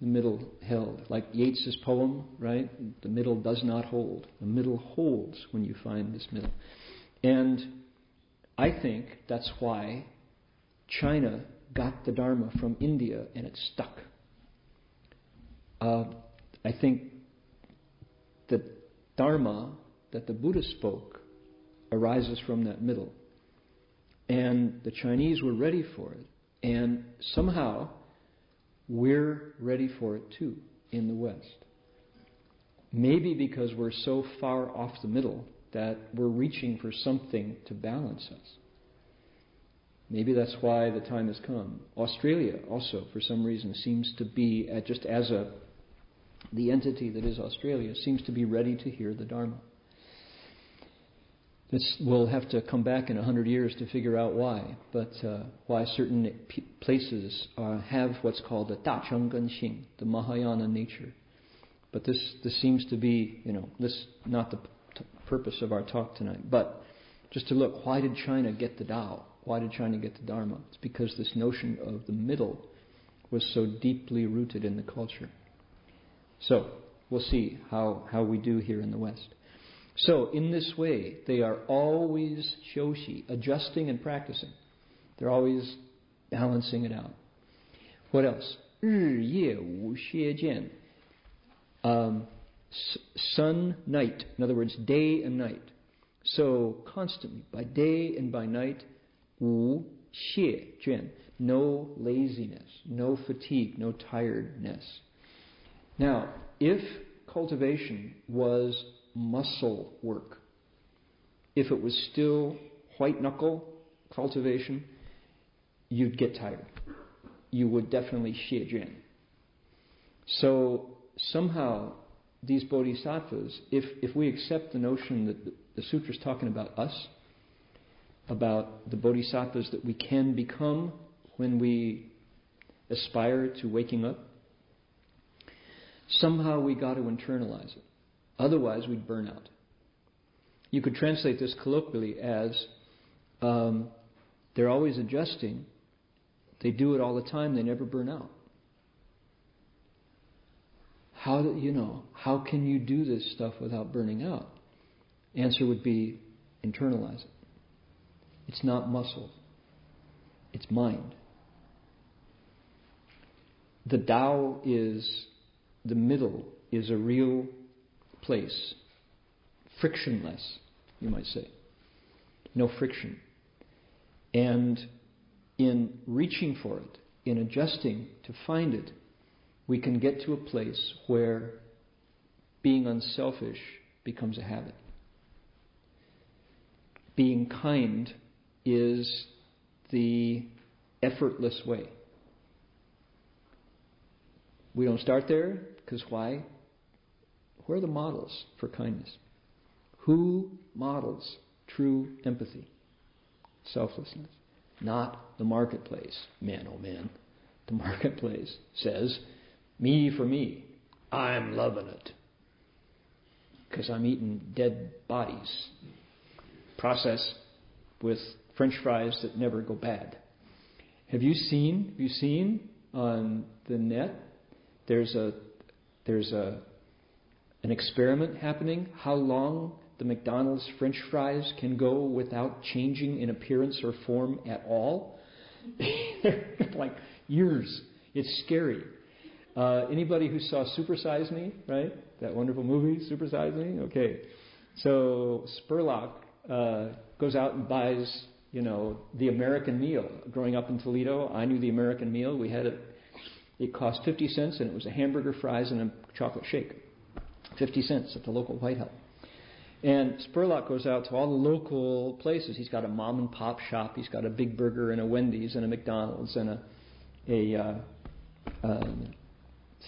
[0.00, 1.02] The middle held.
[1.08, 2.70] Like Yeats's poem, right?
[3.02, 4.26] The middle does not hold.
[4.40, 6.50] The middle holds when you find this middle.
[7.22, 7.82] And
[8.58, 10.04] I think that's why
[10.88, 13.98] China got the Dharma from India and it stuck.
[15.80, 16.04] Uh,
[16.64, 17.02] I think
[18.48, 18.62] the
[19.16, 19.72] Dharma
[20.12, 21.20] that the Buddha spoke
[21.92, 23.12] arises from that middle.
[24.28, 26.26] And the Chinese were ready for it.
[26.62, 27.90] And somehow
[28.88, 30.56] we're ready for it too
[30.92, 31.64] in the West.
[32.92, 38.28] Maybe because we're so far off the middle that we're reaching for something to balance
[38.32, 38.48] us.
[40.08, 41.80] Maybe that's why the time has come.
[41.96, 45.52] Australia also, for some reason, seems to be, just as a
[46.52, 49.56] the entity that is Australia, seems to be ready to hear the Dharma.
[51.70, 55.12] This, we'll have to come back in a hundred years to figure out why, but
[55.24, 60.68] uh, why certain p- places uh, have what's called the Da Gen Xing, the Mahayana
[60.68, 61.12] nature.
[61.90, 64.58] But this, this seems to be, you know, this not the
[65.26, 66.48] purpose of our talk tonight.
[66.48, 66.82] But
[67.32, 69.24] just to look, why did China get the Tao?
[69.42, 70.58] Why did China get the Dharma?
[70.68, 72.64] It's because this notion of the middle
[73.30, 75.28] was so deeply rooted in the culture.
[76.40, 76.70] So
[77.10, 79.28] we'll see how, how we do here in the West.
[79.95, 84.49] So, in this way, they are always shoshi, adjusting and practicing.
[85.17, 85.75] They're always
[86.31, 87.11] balancing it out.
[88.11, 88.57] What else?
[88.81, 90.71] 日夜无歇见.
[91.83, 92.27] Um,
[93.35, 94.23] sun, night.
[94.37, 95.61] In other words, day and night.
[96.23, 98.83] So, constantly, by day and by night,
[99.39, 101.09] 无歇倦.
[101.37, 104.83] No laziness, no fatigue, no tiredness.
[105.97, 106.81] Now, if
[107.25, 108.83] cultivation was
[109.16, 110.38] muscle work.
[111.56, 112.56] If it was still
[112.98, 113.64] white knuckle
[114.14, 114.84] cultivation,
[115.88, 116.66] you'd get tired.
[117.50, 118.88] You would definitely xie
[120.26, 121.92] So somehow
[122.42, 126.78] these bodhisattvas, if, if we accept the notion that the, the sutra is talking about
[126.78, 127.08] us,
[128.28, 130.92] about the bodhisattvas that we can become
[131.36, 132.12] when we
[132.90, 134.18] aspire to waking up,
[136.08, 137.85] somehow we got to internalize it.
[138.38, 139.48] Otherwise, we'd burn out.
[140.70, 142.66] You could translate this colloquially as
[143.40, 143.88] um,
[144.54, 145.66] they're always adjusting,
[146.60, 148.30] they do it all the time, they never burn out.
[151.12, 152.04] How do you know?
[152.12, 154.48] How can you do this stuff without burning out?
[155.34, 156.20] Answer would be
[156.64, 157.30] internalize it.
[158.48, 159.30] It's not muscle.
[160.52, 161.14] It's mind.
[163.86, 165.26] The Tao is
[165.84, 167.46] the middle is a real
[168.26, 168.74] place.
[169.80, 170.58] Frictionless,
[171.00, 171.48] you might say.
[172.54, 173.18] No friction.
[174.34, 174.78] And
[175.58, 178.90] in reaching for it, in adjusting to find it,
[179.66, 181.50] we can get to a place where
[182.62, 183.58] being unselfish
[184.04, 184.74] becomes a habit.
[187.16, 188.12] Being kind
[188.64, 189.26] is
[189.90, 190.44] the
[191.02, 191.88] effortless way.
[194.74, 196.42] We don't start there because why?
[197.66, 199.16] Who are the models for kindness?
[199.98, 202.68] Who models true empathy,
[203.64, 204.28] selflessness?
[204.80, 206.16] Not the marketplace.
[206.40, 207.10] Man, oh man.
[207.66, 209.18] The marketplace says,
[209.78, 210.64] me for me.
[211.10, 212.10] I'm loving it.
[213.68, 215.68] Because I'm eating dead bodies.
[216.78, 217.34] Processed
[218.00, 218.18] with
[218.56, 220.16] french fries that never go bad.
[221.08, 224.14] Have you seen, have you seen on the net,
[224.86, 225.32] there's a,
[226.06, 226.60] there's a,
[227.66, 233.80] an experiment happening, how long the McDonald's French fries can go without changing in appearance
[233.82, 235.18] or form at all?
[236.76, 236.94] like
[237.26, 237.80] years.
[238.14, 238.84] It's scary.
[239.56, 241.92] Uh, anybody who saw Super Size Me, right?
[242.20, 243.80] That wonderful movie, Super Size Me?
[243.80, 244.20] Okay.
[244.76, 246.12] So Spurlock
[246.48, 250.08] uh, goes out and buys, you know, the American meal.
[250.30, 252.38] Growing up in Toledo, I knew the American meal.
[252.38, 252.80] We had it.
[253.58, 256.85] It cost 50 cents, and it was a hamburger, fries, and a chocolate shake.
[257.58, 258.90] 50 cents at the local White House.
[259.82, 262.56] And Spurlock goes out to all the local places.
[262.56, 263.94] He's got a mom and pop shop.
[263.94, 266.60] He's got a Big Burger and a Wendy's and a McDonald's and a,
[267.28, 267.74] a uh,
[268.62, 269.14] um,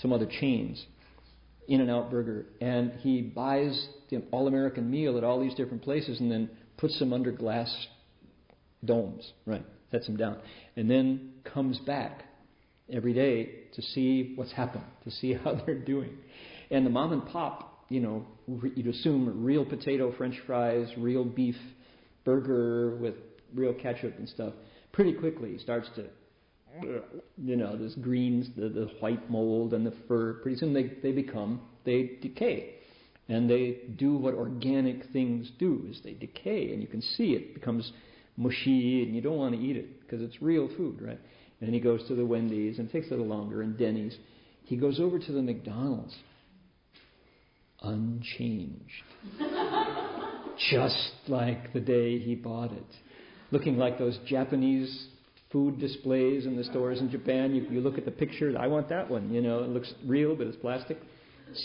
[0.02, 0.84] some other chains,
[1.68, 5.82] In and Out Burger, and he buys the All American meal at all these different
[5.82, 7.74] places and then puts them under glass
[8.84, 9.64] domes, right?
[9.90, 10.38] Sets them down,
[10.76, 12.24] and then comes back
[12.92, 16.16] every day to see what's happened, to see how they're doing.
[16.70, 21.56] And the mom and pop, you know, you'd assume real potato French fries, real beef
[22.24, 23.14] burger with
[23.54, 24.52] real ketchup and stuff.
[24.92, 26.04] Pretty quickly starts to,
[27.42, 30.34] you know, this greens, the, the white mold and the fur.
[30.34, 32.74] Pretty soon they, they become, they decay.
[33.28, 36.72] And they do what organic things do, is they decay.
[36.72, 37.90] And you can see it becomes
[38.36, 41.20] mushy and you don't want to eat it because it's real food, right?
[41.60, 44.16] And he goes to the Wendy's and takes a little longer and Denny's.
[44.64, 46.14] He goes over to the McDonald's
[47.82, 49.04] unchanged.
[50.70, 52.86] Just like the day he bought it.
[53.50, 55.08] Looking like those Japanese
[55.52, 57.54] food displays in the stores in Japan.
[57.54, 59.32] You, you look at the picture, I want that one.
[59.32, 60.98] You know, it looks real, but it's plastic.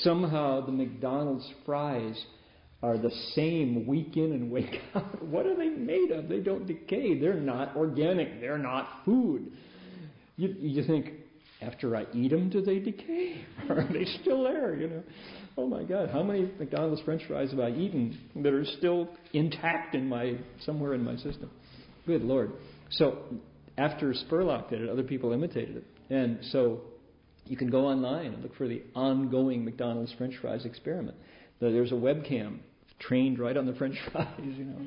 [0.02, 2.24] Somehow the McDonald's fries
[2.82, 5.24] are the same week in and week out.
[5.24, 6.30] What are they made of?
[6.30, 7.20] They don't decay.
[7.20, 8.40] They're not organic.
[8.40, 9.52] They're not food.
[10.36, 11.12] You, you think,
[11.62, 13.46] after I eat them, do they decay?
[13.70, 14.76] Are they still there?
[14.76, 15.04] You know,
[15.58, 19.96] oh my God, how many McDonald's French fries have I eaten that are still intact
[19.96, 21.50] in my somewhere in my system?
[22.06, 22.52] Good Lord.
[22.92, 23.20] So
[23.78, 26.82] after Spurlock did it, other people imitated it, and so
[27.46, 31.18] you can go online and look for the ongoing McDonald's French fries experiment.
[31.60, 32.60] There's a webcam
[33.00, 34.78] trained right on the French fries, you know,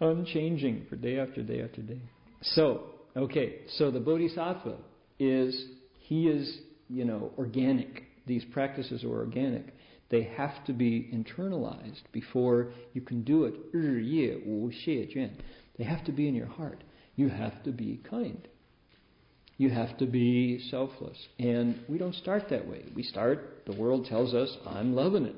[0.00, 2.00] unchanging for day after day after day.
[2.42, 2.84] So,
[3.16, 4.76] okay, so the Bodhisattva
[5.18, 5.66] is
[5.98, 8.04] he is, you know, organic.
[8.26, 9.74] These practices are organic.
[10.10, 13.54] They have to be internalized before you can do it.
[15.78, 16.82] They have to be in your heart.
[17.14, 18.48] You have to be kind.
[19.56, 21.16] You have to be selfless.
[21.38, 22.84] And we don't start that way.
[22.94, 25.36] We start, the world tells us, I'm loving it.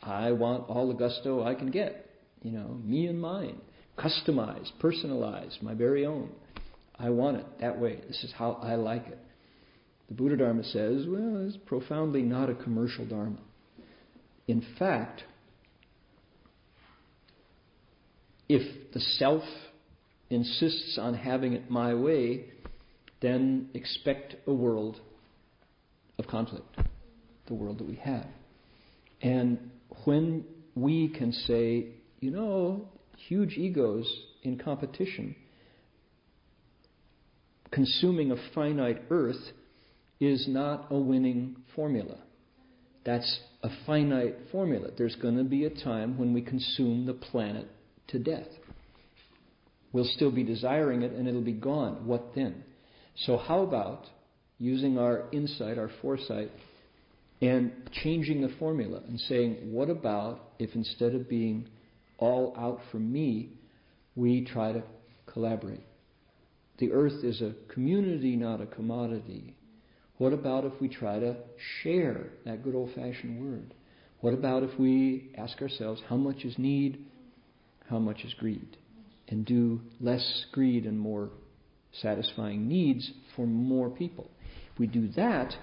[0.00, 2.10] I want all the gusto I can get.
[2.42, 3.60] You know, me and mine.
[3.96, 6.30] Customized, personalized, my very own.
[6.98, 8.00] I want it that way.
[8.08, 9.18] This is how I like it.
[10.08, 13.38] The Buddha Dharma says, well, it's profoundly not a commercial Dharma.
[14.52, 15.24] In fact,
[18.50, 19.44] if the self
[20.28, 22.50] insists on having it my way,
[23.22, 25.00] then expect a world
[26.18, 26.66] of conflict,
[27.46, 28.26] the world that we have.
[29.22, 29.70] And
[30.04, 31.86] when we can say,
[32.20, 32.90] you know,
[33.28, 34.06] huge egos
[34.42, 35.34] in competition,
[37.70, 39.44] consuming a finite earth
[40.20, 42.18] is not a winning formula.
[43.04, 44.88] That's a finite formula.
[44.96, 47.68] There's going to be a time when we consume the planet
[48.08, 48.46] to death.
[49.92, 52.06] We'll still be desiring it and it'll be gone.
[52.06, 52.64] What then?
[53.26, 54.06] So, how about
[54.58, 56.50] using our insight, our foresight,
[57.40, 57.72] and
[58.02, 61.68] changing the formula and saying, what about if instead of being
[62.18, 63.50] all out for me,
[64.14, 64.82] we try to
[65.26, 65.84] collaborate?
[66.78, 69.56] The earth is a community, not a commodity.
[70.22, 71.34] What about if we try to
[71.82, 73.74] share that good old fashioned word?
[74.20, 77.06] What about if we ask ourselves how much is need,
[77.90, 78.76] how much is greed?
[79.26, 81.30] And do less greed and more
[81.90, 84.30] satisfying needs for more people.
[84.72, 85.56] If we do that,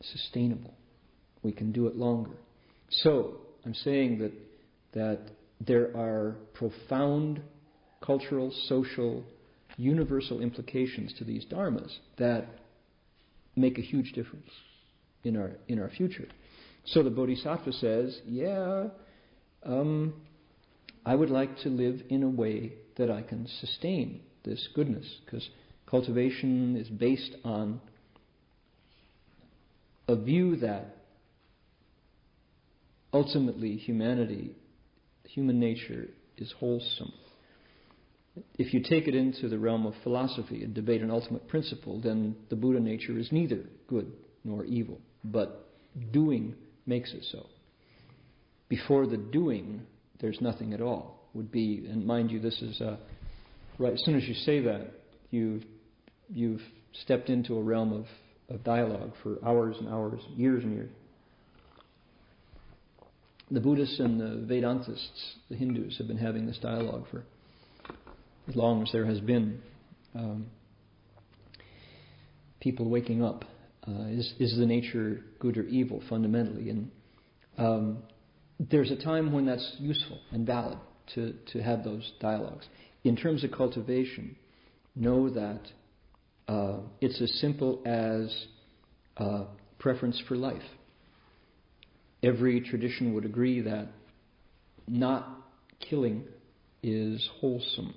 [0.00, 0.74] sustainable.
[1.42, 2.36] We can do it longer.
[2.88, 4.32] So, I'm saying that,
[4.92, 7.42] that there are profound
[8.00, 9.24] cultural, social,
[9.76, 12.46] universal implications to these dharmas that
[13.56, 14.50] make a huge difference
[15.24, 16.28] in our in our future.
[16.84, 18.88] So the Bodhisattva says, "Yeah,
[19.62, 20.14] um,
[21.06, 25.48] I would like to live in a way that I can sustain this goodness, because
[25.86, 27.80] cultivation is based on
[30.08, 30.96] a view that
[33.12, 34.56] ultimately humanity,
[35.24, 37.12] human nature, is wholesome."
[38.58, 42.34] If you take it into the realm of philosophy and debate an ultimate principle, then
[42.48, 44.10] the Buddha nature is neither good
[44.44, 45.68] nor evil, but
[46.12, 46.54] doing
[46.86, 47.46] makes it so.
[48.68, 49.82] before the doing,
[50.20, 51.28] there's nothing at all.
[51.34, 52.96] Would be, and mind you, this is uh,
[53.78, 53.92] right.
[53.92, 54.90] As soon as you say that,
[55.30, 55.62] you've
[56.32, 56.62] you've
[57.02, 58.06] stepped into a realm of,
[58.54, 60.90] of dialogue for hours and hours, years and years.
[63.50, 67.24] The Buddhists and the Vedantists, the Hindus, have been having this dialogue for
[68.48, 69.60] as long as there has been
[70.14, 70.46] um,
[72.60, 73.44] people waking up.
[73.86, 76.70] Uh, is, is the nature good or evil fundamentally?
[76.70, 76.90] And
[77.58, 77.98] um,
[78.58, 80.78] there's a time when that's useful and valid
[81.14, 82.66] to, to have those dialogues.
[83.04, 84.36] In terms of cultivation,
[84.94, 85.60] know that
[86.46, 88.46] uh, it's as simple as
[89.16, 89.44] uh,
[89.78, 90.62] preference for life.
[92.22, 93.88] Every tradition would agree that
[94.86, 95.28] not
[95.80, 96.24] killing
[96.82, 97.94] is wholesome.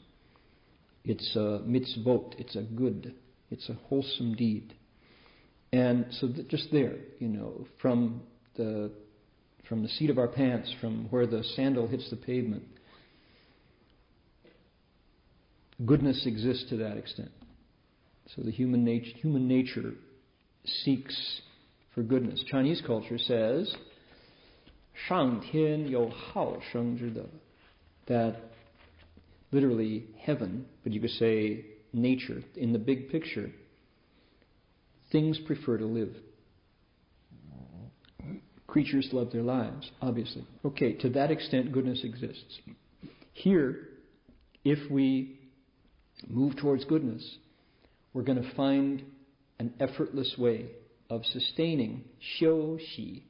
[1.04, 3.14] It's a mitzvot, it's a good,
[3.50, 4.74] it's a wholesome deed.
[5.72, 8.22] And so just there, you know, from
[8.56, 8.90] the
[9.68, 12.64] from the seat of our pants, from where the sandal hits the pavement,
[15.86, 17.30] goodness exists to that extent.
[18.34, 19.92] So the human nature, human nature
[20.82, 21.40] seeks
[21.94, 22.42] for goodness.
[22.50, 23.72] Chinese culture says,
[25.08, 27.24] 上天有好生之德,
[28.06, 28.34] that
[29.55, 33.49] literally heaven, but you could say nature, in the big picture,
[35.13, 36.13] things prefer to live.
[38.67, 40.45] Creatures love their lives, obviously.
[40.65, 42.59] Okay, to that extent, goodness exists.
[43.31, 43.87] Here,
[44.65, 45.39] if we
[46.27, 47.23] move towards goodness,
[48.13, 49.03] we're going to find
[49.59, 50.65] an effortless way
[51.09, 52.03] of sustaining
[52.37, 53.23] xiu xi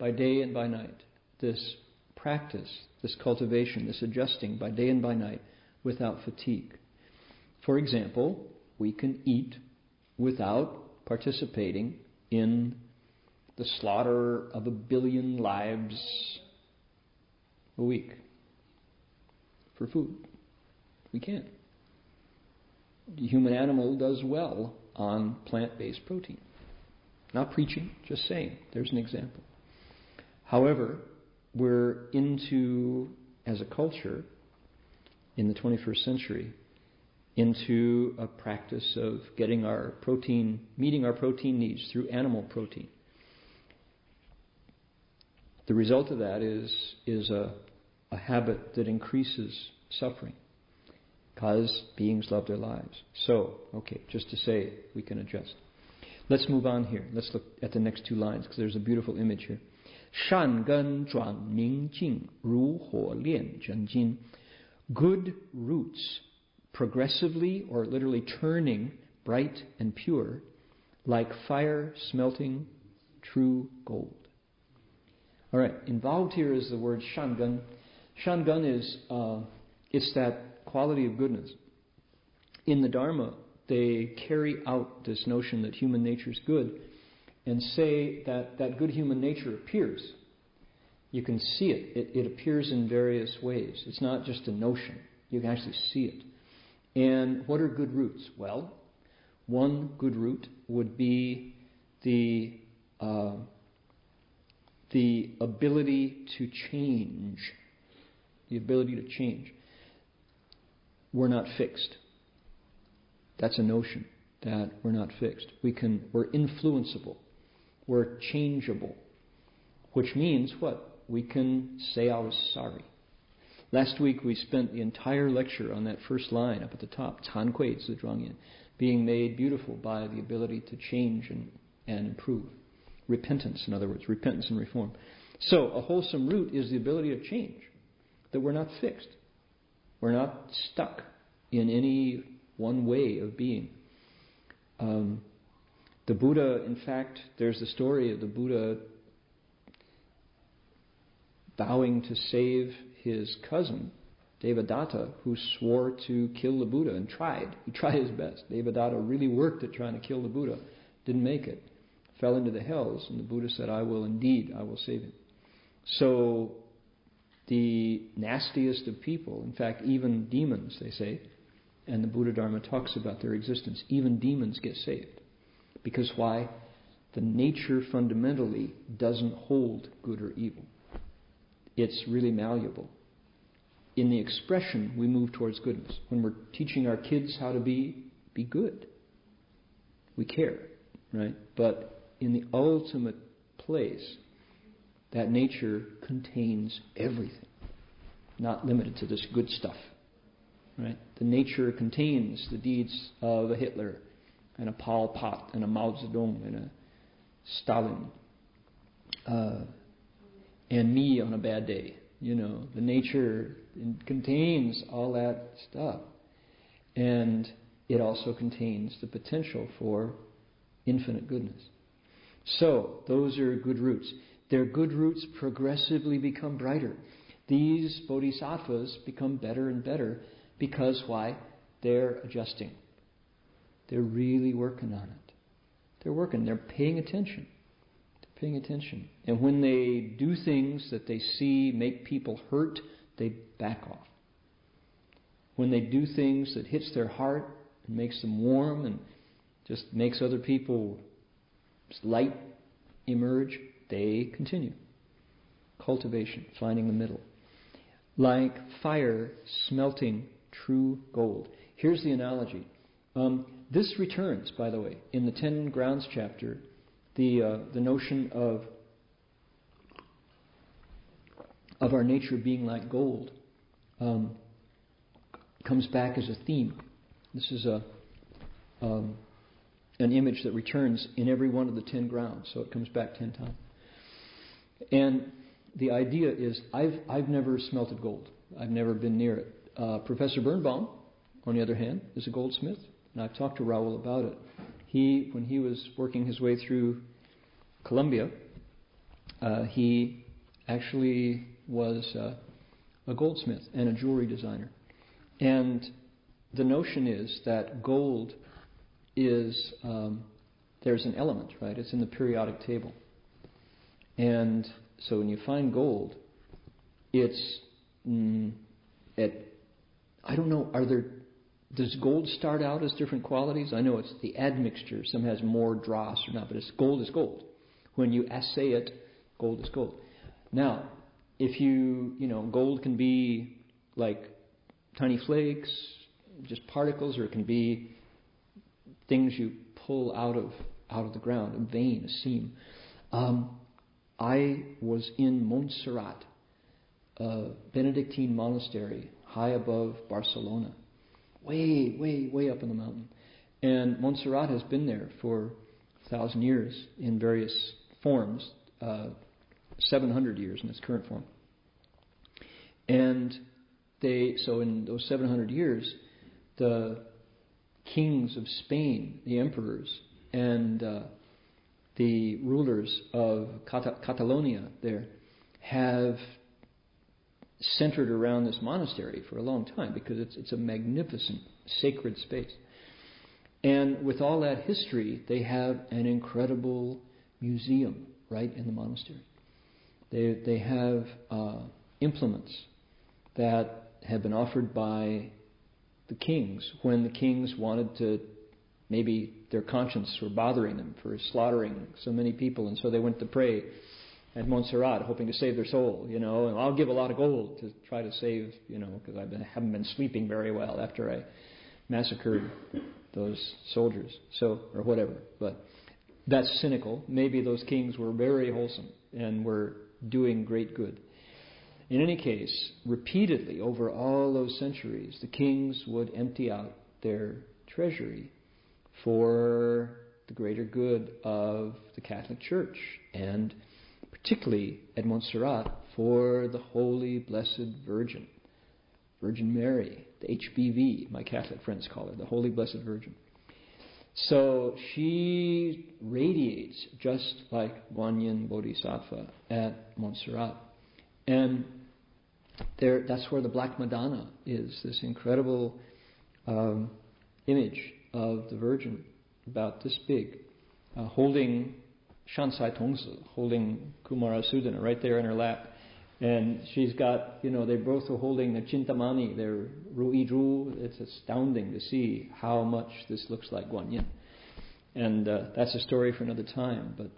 [0.00, 1.00] by day and by night.
[1.40, 1.76] This
[2.24, 2.70] practice,
[3.02, 5.42] this cultivation, this adjusting by day and by night
[5.84, 6.72] without fatigue.
[7.66, 8.46] For example,
[8.78, 9.54] we can eat
[10.16, 11.96] without participating
[12.30, 12.76] in
[13.58, 16.00] the slaughter of a billion lives
[17.76, 18.12] a week
[19.76, 20.16] for food.
[21.12, 21.44] We can't.
[23.18, 26.40] The human animal does well on plant based protein.
[27.34, 28.56] Not preaching, just saying.
[28.72, 29.42] There's an example.
[30.44, 31.00] However,
[31.54, 33.10] we're into,
[33.46, 34.24] as a culture,
[35.36, 36.54] in the 21st century,
[37.36, 42.88] into a practice of getting our protein, meeting our protein needs through animal protein.
[45.66, 46.72] The result of that is,
[47.06, 47.54] is a,
[48.12, 50.34] a habit that increases suffering
[51.34, 53.02] because beings love their lives.
[53.26, 55.54] So, okay, just to say we can adjust.
[56.28, 57.04] Let's move on here.
[57.12, 59.60] Let's look at the next two lines because there's a beautiful image here.
[60.14, 64.16] 善根转明净，如火炼真金。
[64.92, 66.20] Good roots
[66.72, 68.92] progressively or literally turning
[69.24, 70.40] bright and pure,
[71.04, 72.66] like fire smelting
[73.22, 74.14] true gold.
[75.52, 77.58] All right, involved here is the word shangun.
[78.24, 79.40] Shangun is uh,
[79.90, 81.50] it's that quality of goodness.
[82.66, 83.34] In the Dharma,
[83.66, 86.80] they carry out this notion that human nature is good
[87.46, 90.02] and say that that good human nature appears.
[91.10, 91.96] You can see it.
[91.96, 92.18] it.
[92.18, 93.82] It appears in various ways.
[93.86, 94.98] It's not just a notion.
[95.30, 96.24] You can actually see it.
[97.00, 98.28] And what are good roots?
[98.38, 98.72] Well,
[99.46, 101.54] one good root would be
[102.02, 102.58] the
[103.00, 103.34] uh,
[104.90, 107.38] the ability to change.
[108.48, 109.52] The ability to change.
[111.12, 111.96] We're not fixed.
[113.38, 114.06] That's a notion
[114.42, 115.46] that we're not fixed.
[115.62, 117.16] We can, we're influenceable.
[117.86, 118.94] We're changeable,
[119.92, 120.90] which means what?
[121.08, 122.84] We can say I was sorry.
[123.72, 127.20] Last week we spent the entire lecture on that first line up at the top,
[127.32, 128.34] Tanque Kui Zidrongyan,
[128.78, 131.50] being made beautiful by the ability to change and,
[131.86, 132.44] and improve.
[133.08, 134.92] Repentance, in other words, repentance and reform.
[135.40, 137.60] So a wholesome root is the ability to change,
[138.32, 139.08] that we're not fixed.
[140.00, 141.02] We're not stuck
[141.50, 142.22] in any
[142.56, 143.70] one way of being.
[144.78, 145.22] Um,
[146.06, 148.78] the Buddha, in fact, there's the story of the Buddha
[151.56, 153.90] vowing to save his cousin,
[154.42, 157.54] Devadatta, who swore to kill the Buddha and tried.
[157.64, 158.44] He tried his best.
[158.50, 160.58] Devadatta really worked at trying to kill the Buddha,
[161.06, 161.62] didn't make it
[162.20, 165.12] fell into the hells, and the Buddha said, I will indeed, I will save him.
[165.84, 166.52] So,
[167.48, 171.20] the nastiest of people, in fact, even demons, they say,
[171.86, 175.20] and the Buddha Dharma talks about their existence, even demons get saved.
[175.84, 176.48] Because why?
[177.12, 180.64] The nature fundamentally doesn't hold good or evil,
[181.76, 182.88] it's really malleable.
[183.96, 185.96] In the expression, we move towards goodness.
[186.08, 188.02] When we're teaching our kids how to be,
[188.34, 188.88] be good.
[190.16, 190.58] We care,
[191.12, 191.36] right?
[191.56, 193.14] But in the ultimate
[193.58, 194.16] place,
[195.12, 197.46] that nature contains everything,
[198.40, 199.76] not limited to this good stuff.
[200.76, 200.98] Right?
[201.18, 203.98] The nature contains the deeds of a Hitler
[204.58, 206.70] and a Pol Pot and a Mao Zedong and a
[207.62, 208.08] Stalin
[209.26, 209.60] uh,
[210.70, 211.96] and me on a bad day.
[212.20, 213.56] You know, the nature
[214.06, 216.00] contains all that stuff.
[216.96, 217.48] And
[217.88, 220.14] it also contains the potential for
[220.86, 221.60] infinite goodness.
[222.58, 224.12] So, those are good roots.
[224.50, 226.96] Their good roots progressively become brighter.
[227.48, 230.20] These bodhisattvas become better and better
[230.58, 231.36] because why?
[231.82, 232.70] They're adjusting.
[233.88, 235.32] They're really working on it.
[236.02, 237.46] They're working, they're paying attention.
[238.20, 239.08] They're paying attention.
[239.26, 242.78] And when they do things that they see make people hurt,
[243.16, 244.06] they back off.
[245.56, 247.48] When they do things that hits their heart
[247.86, 248.98] and makes them warm and
[249.66, 250.98] just makes other people
[252.02, 252.34] light
[253.06, 253.58] emerge,
[253.88, 254.72] they continue.
[255.84, 257.20] Cultivation, finding the middle.
[258.16, 259.30] Like fire
[259.68, 260.26] smelting
[260.66, 261.48] true gold.
[261.76, 262.66] Here's the analogy.
[263.16, 266.58] Um, this returns, by the way, in the Ten Grounds chapter,
[267.16, 268.62] the, uh, the notion of,
[271.80, 273.30] of our nature being like gold
[274.00, 274.36] um,
[275.64, 276.80] comes back as a theme.
[277.32, 277.82] This is a,
[278.82, 279.16] um,
[279.98, 283.14] an image that returns in every one of the ten grounds, so it comes back
[283.18, 283.56] ten times.
[284.92, 285.32] And
[285.76, 288.28] the idea is I've, I've never smelted gold,
[288.60, 289.54] I've never been near it.
[289.76, 290.88] Uh, Professor Birnbaum,
[291.46, 292.78] on the other hand, is a goldsmith,
[293.14, 294.38] and I've talked to Raoul about it.
[294.86, 297.00] He, when he was working his way through
[297.84, 298.30] Columbia,
[299.40, 300.24] uh, he
[300.68, 302.34] actually was uh,
[303.06, 304.70] a goldsmith and a jewelry designer.
[305.40, 305.84] And
[306.52, 308.32] the notion is that gold
[309.16, 310.24] is um,
[310.82, 311.76] there's an element, right?
[311.76, 312.92] It's in the periodic table.
[314.16, 314.66] And
[314.98, 316.14] so when you find gold,
[317.12, 317.58] it's
[318.08, 318.52] mm,
[319.18, 319.32] at
[320.22, 320.70] I don't know.
[320.72, 321.04] Are there
[321.74, 323.72] does gold start out as different qualities?
[323.72, 325.02] I know it's the admixture.
[325.04, 327.44] Some has more dross or not, but it's gold is gold.
[327.94, 328.90] When you assay it,
[329.38, 329.94] gold is gold.
[330.52, 330.88] Now,
[331.38, 333.58] if you you know gold can be
[333.96, 334.22] like
[334.98, 335.70] tiny flakes,
[336.44, 337.90] just particles, or it can be
[339.08, 339.52] things you
[339.86, 340.52] pull out of
[340.90, 342.52] out of the ground, a vein, a seam.
[343.12, 343.58] Um,
[344.18, 346.24] I was in Montserrat,
[347.18, 350.72] a Benedictine monastery high above Barcelona,
[351.44, 353.08] way, way, way up in the mountain.
[353.62, 355.50] And Montserrat has been there for
[356.06, 357.72] a thousand years in various
[358.02, 358.48] forms,
[358.82, 359.08] uh,
[359.78, 361.24] 700 years in its current form.
[362.88, 363.34] And
[364.00, 365.94] they, so in those 700 years,
[366.56, 367.04] the
[367.94, 369.88] kings of Spain, the emperors,
[370.32, 371.00] and uh,
[371.96, 375.06] the rulers of Cata- Catalonia there
[375.60, 376.16] have
[377.72, 381.40] centered around this monastery for a long time because it's, it's a magnificent
[381.80, 382.52] sacred space.
[383.62, 387.00] And with all that history, they have an incredible
[387.40, 389.24] museum right in the monastery.
[390.12, 391.60] They, they have uh,
[392.00, 392.52] implements
[393.36, 395.30] that have been offered by
[396.08, 398.20] the kings when the kings wanted to,
[398.90, 403.18] maybe their conscience were bothering them for slaughtering so many people, and so they went
[403.20, 403.62] to pray
[404.36, 407.16] at Montserrat, hoping to save their soul, you know, and I'll give a lot of
[407.16, 411.10] gold to try to save, you know, because I haven't been sleeping very well after
[411.10, 411.22] I
[411.88, 412.50] massacred
[413.14, 415.14] those soldiers, so or whatever.
[415.38, 415.64] But
[416.26, 417.04] that's cynical.
[417.06, 419.76] Maybe those kings were very wholesome and were
[420.08, 420.98] doing great good.
[421.90, 426.72] In any case, repeatedly over all those centuries, the kings would empty out
[427.02, 427.36] their
[427.68, 428.32] treasury
[429.04, 429.90] for
[430.26, 432.76] the greater good of the Catholic Church
[433.12, 433.54] and
[434.24, 438.26] particularly at Montserrat, for the Holy Blessed Virgin,
[439.20, 443.14] Virgin Mary, the HBV, my Catholic friends call her, the Holy Blessed Virgin.
[444.14, 450.54] So she radiates just like Guanyin Bodhisattva at Montserrat.
[451.26, 451.66] And
[452.78, 455.74] there, that's where the Black Madonna is, this incredible
[456.46, 456.90] um,
[457.46, 459.04] image of the Virgin,
[459.46, 460.38] about this big,
[460.96, 461.74] uh, holding
[462.36, 465.70] Shancai Tongzi holding Kumara Sudana right there in her lap.
[466.20, 470.72] And she's got, you know, they both are holding the Chintamani, their Rui Zhu.
[470.78, 474.06] It's astounding to see how much this looks like Guanyin.
[474.94, 476.94] And uh, that's a story for another time.
[476.96, 477.10] But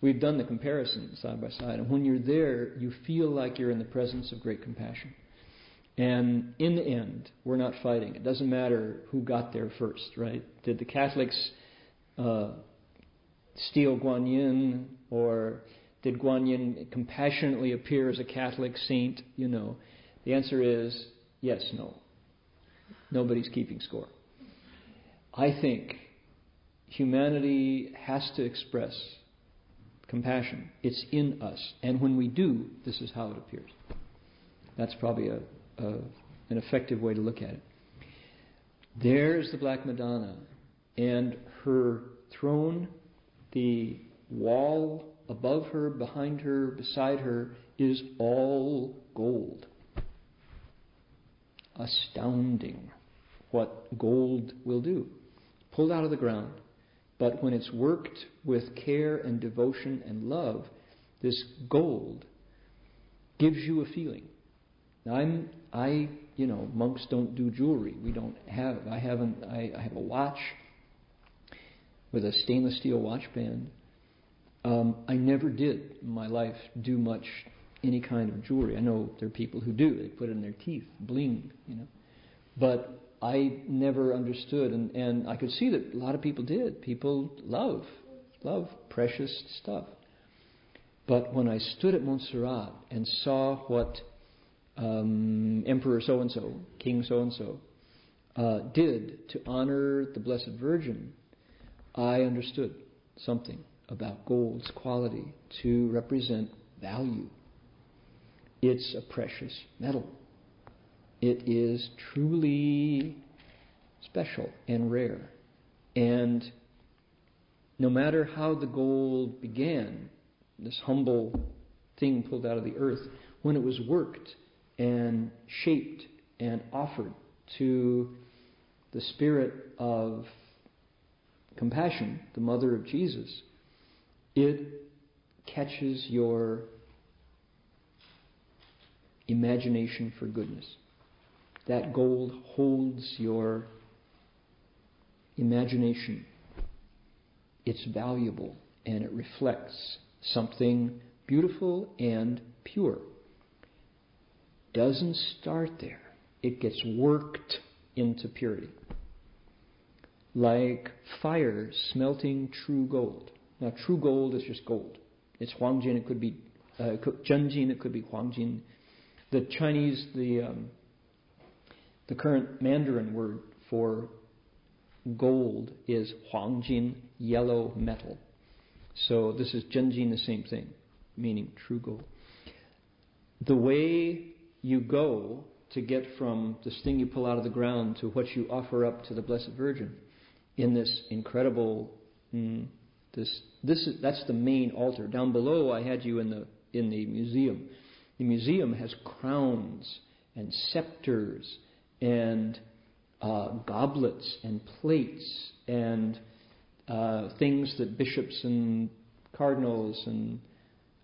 [0.00, 1.80] we've done the comparison side by side.
[1.80, 5.12] And when you're there, you feel like you're in the presence of great compassion.
[5.98, 8.14] And in the end, we're not fighting.
[8.14, 10.44] It doesn't matter who got there first, right?
[10.62, 11.50] Did the Catholics
[12.18, 12.50] uh,
[13.56, 15.62] steal Guanyin, or
[16.02, 19.20] Did Guanyin compassionately appear as a Catholic saint?
[19.36, 19.76] You know,
[20.24, 21.06] the answer is
[21.40, 21.94] yes, no.
[23.10, 24.08] Nobody's keeping score.
[25.32, 25.96] I think
[26.88, 28.94] humanity has to express
[30.08, 30.70] compassion.
[30.82, 31.74] It's in us.
[31.82, 33.70] And when we do, this is how it appears.
[34.76, 35.38] That's probably a,
[35.78, 35.88] a,
[36.50, 37.62] an effective way to look at it.
[39.02, 40.36] There's the Black Madonna,
[40.96, 42.02] and her
[42.38, 42.88] throne,
[43.54, 43.98] the
[44.30, 49.66] wall above her, behind her, beside her, is all gold.
[51.76, 52.90] Astounding
[53.50, 55.06] what gold will do.
[55.72, 56.52] Pulled out of the ground,
[57.18, 60.66] but when it's worked with care and devotion and love,
[61.22, 62.24] this gold
[63.38, 64.24] gives you a feeling.
[65.04, 67.94] Now I'm I you know monks don't do jewelry.
[68.02, 70.38] We don't have I haven't I, I have a watch
[72.14, 73.70] with a stainless steel watch band.
[74.64, 77.26] Um, I never did in my life do much
[77.82, 78.76] any kind of jewelry.
[78.76, 79.98] I know there are people who do.
[79.98, 81.88] They put it in their teeth, bling, you know.
[82.56, 86.80] But I never understood, and, and I could see that a lot of people did.
[86.80, 87.84] People love,
[88.42, 89.84] love precious stuff.
[91.06, 93.98] But when I stood at Montserrat and saw what
[94.76, 97.60] um, Emperor so and so, King so and so,
[98.72, 101.12] did to honor the Blessed Virgin,
[101.94, 102.74] I understood
[103.18, 105.32] something about gold's quality
[105.62, 107.28] to represent value.
[108.62, 110.06] It's a precious metal.
[111.20, 113.16] It is truly
[114.02, 115.30] special and rare.
[115.94, 116.44] And
[117.78, 120.10] no matter how the gold began,
[120.58, 121.32] this humble
[121.98, 123.00] thing pulled out of the earth,
[123.42, 124.34] when it was worked
[124.78, 126.02] and shaped
[126.40, 127.12] and offered
[127.58, 128.08] to
[128.92, 130.26] the Spirit of
[131.56, 133.42] compassion, the Mother of Jesus,
[134.34, 134.82] it
[135.46, 136.60] catches your
[139.28, 140.66] imagination for goodness.
[141.66, 143.66] That gold holds your
[145.36, 146.26] imagination.
[147.64, 152.98] It's valuable and it reflects something beautiful and pure.
[154.74, 156.00] Doesn't start there,
[156.42, 157.60] it gets worked
[157.96, 158.68] into purity.
[160.34, 160.90] Like
[161.22, 163.30] fire smelting true gold.
[163.60, 164.98] Now, true gold is just gold.
[165.38, 166.36] It's Huangjin, it could be
[166.80, 168.60] uh, it could be Huangjin.
[169.30, 170.70] The Chinese, the um,
[172.08, 173.38] the current Mandarin word
[173.70, 174.08] for
[175.16, 178.18] gold is Huangjin, yellow metal.
[179.08, 180.68] So this is Zhenjin, the same thing,
[181.16, 182.04] meaning true gold.
[183.46, 184.26] The way
[184.62, 188.28] you go to get from this thing you pull out of the ground to what
[188.36, 189.94] you offer up to the Blessed Virgin
[190.56, 191.90] in this incredible
[192.34, 192.66] mm,
[193.14, 195.06] this this is that's the main altar.
[195.06, 197.68] Down below I had you in the in the museum.
[198.18, 200.00] The museum has crowns
[200.36, 201.58] and scepters
[202.00, 202.58] and
[203.20, 206.18] uh, goblets and plates and
[206.88, 208.90] uh, things that bishops and
[209.36, 210.40] cardinals and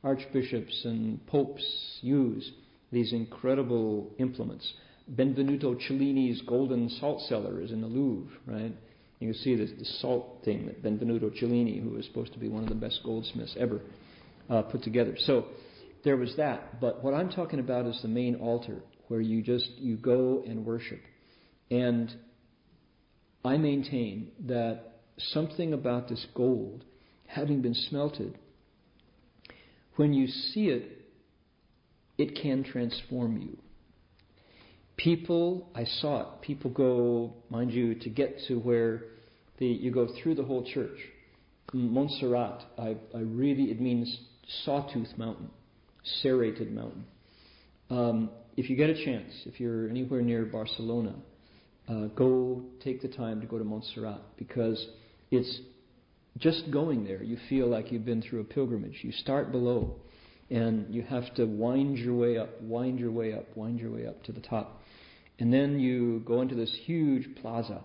[0.05, 2.51] archbishops and popes use.
[2.93, 4.73] These incredible implements.
[5.15, 8.75] Benvenuto Cellini's golden salt cellar is in the Louvre, right?
[9.21, 12.49] You can see this, the salt thing that Benvenuto Cellini, who was supposed to be
[12.49, 13.81] one of the best goldsmiths ever,
[14.49, 15.15] uh, put together.
[15.27, 15.45] So
[16.05, 16.81] there was that.
[16.81, 20.65] But what I'm talking about is the main altar, where you just you go and
[20.65, 21.01] worship.
[21.71, 22.13] And
[23.45, 26.85] I maintain that something about this gold,
[27.27, 28.39] having been smelted,
[29.97, 31.05] when you see it,
[32.17, 33.59] it can transform you.
[35.03, 36.43] People, I saw it.
[36.43, 39.05] People go, mind you, to get to where
[39.59, 40.99] the, you go through the whole church.
[41.73, 44.15] Montserrat, I, I really, it means
[44.65, 45.51] sawtooth mountain,
[46.23, 47.05] serrated mountain.
[47.89, 51.15] Um, if you get a chance, if you're anywhere near Barcelona,
[51.89, 54.85] uh, go take the time to go to Montserrat because
[55.31, 55.61] it's
[56.39, 57.23] just going there.
[57.23, 58.99] You feel like you've been through a pilgrimage.
[59.03, 59.97] You start below
[60.51, 64.07] and you have to wind your way up, wind your way up, wind your way
[64.07, 64.80] up to the top.
[65.41, 67.81] And then you go into this huge plaza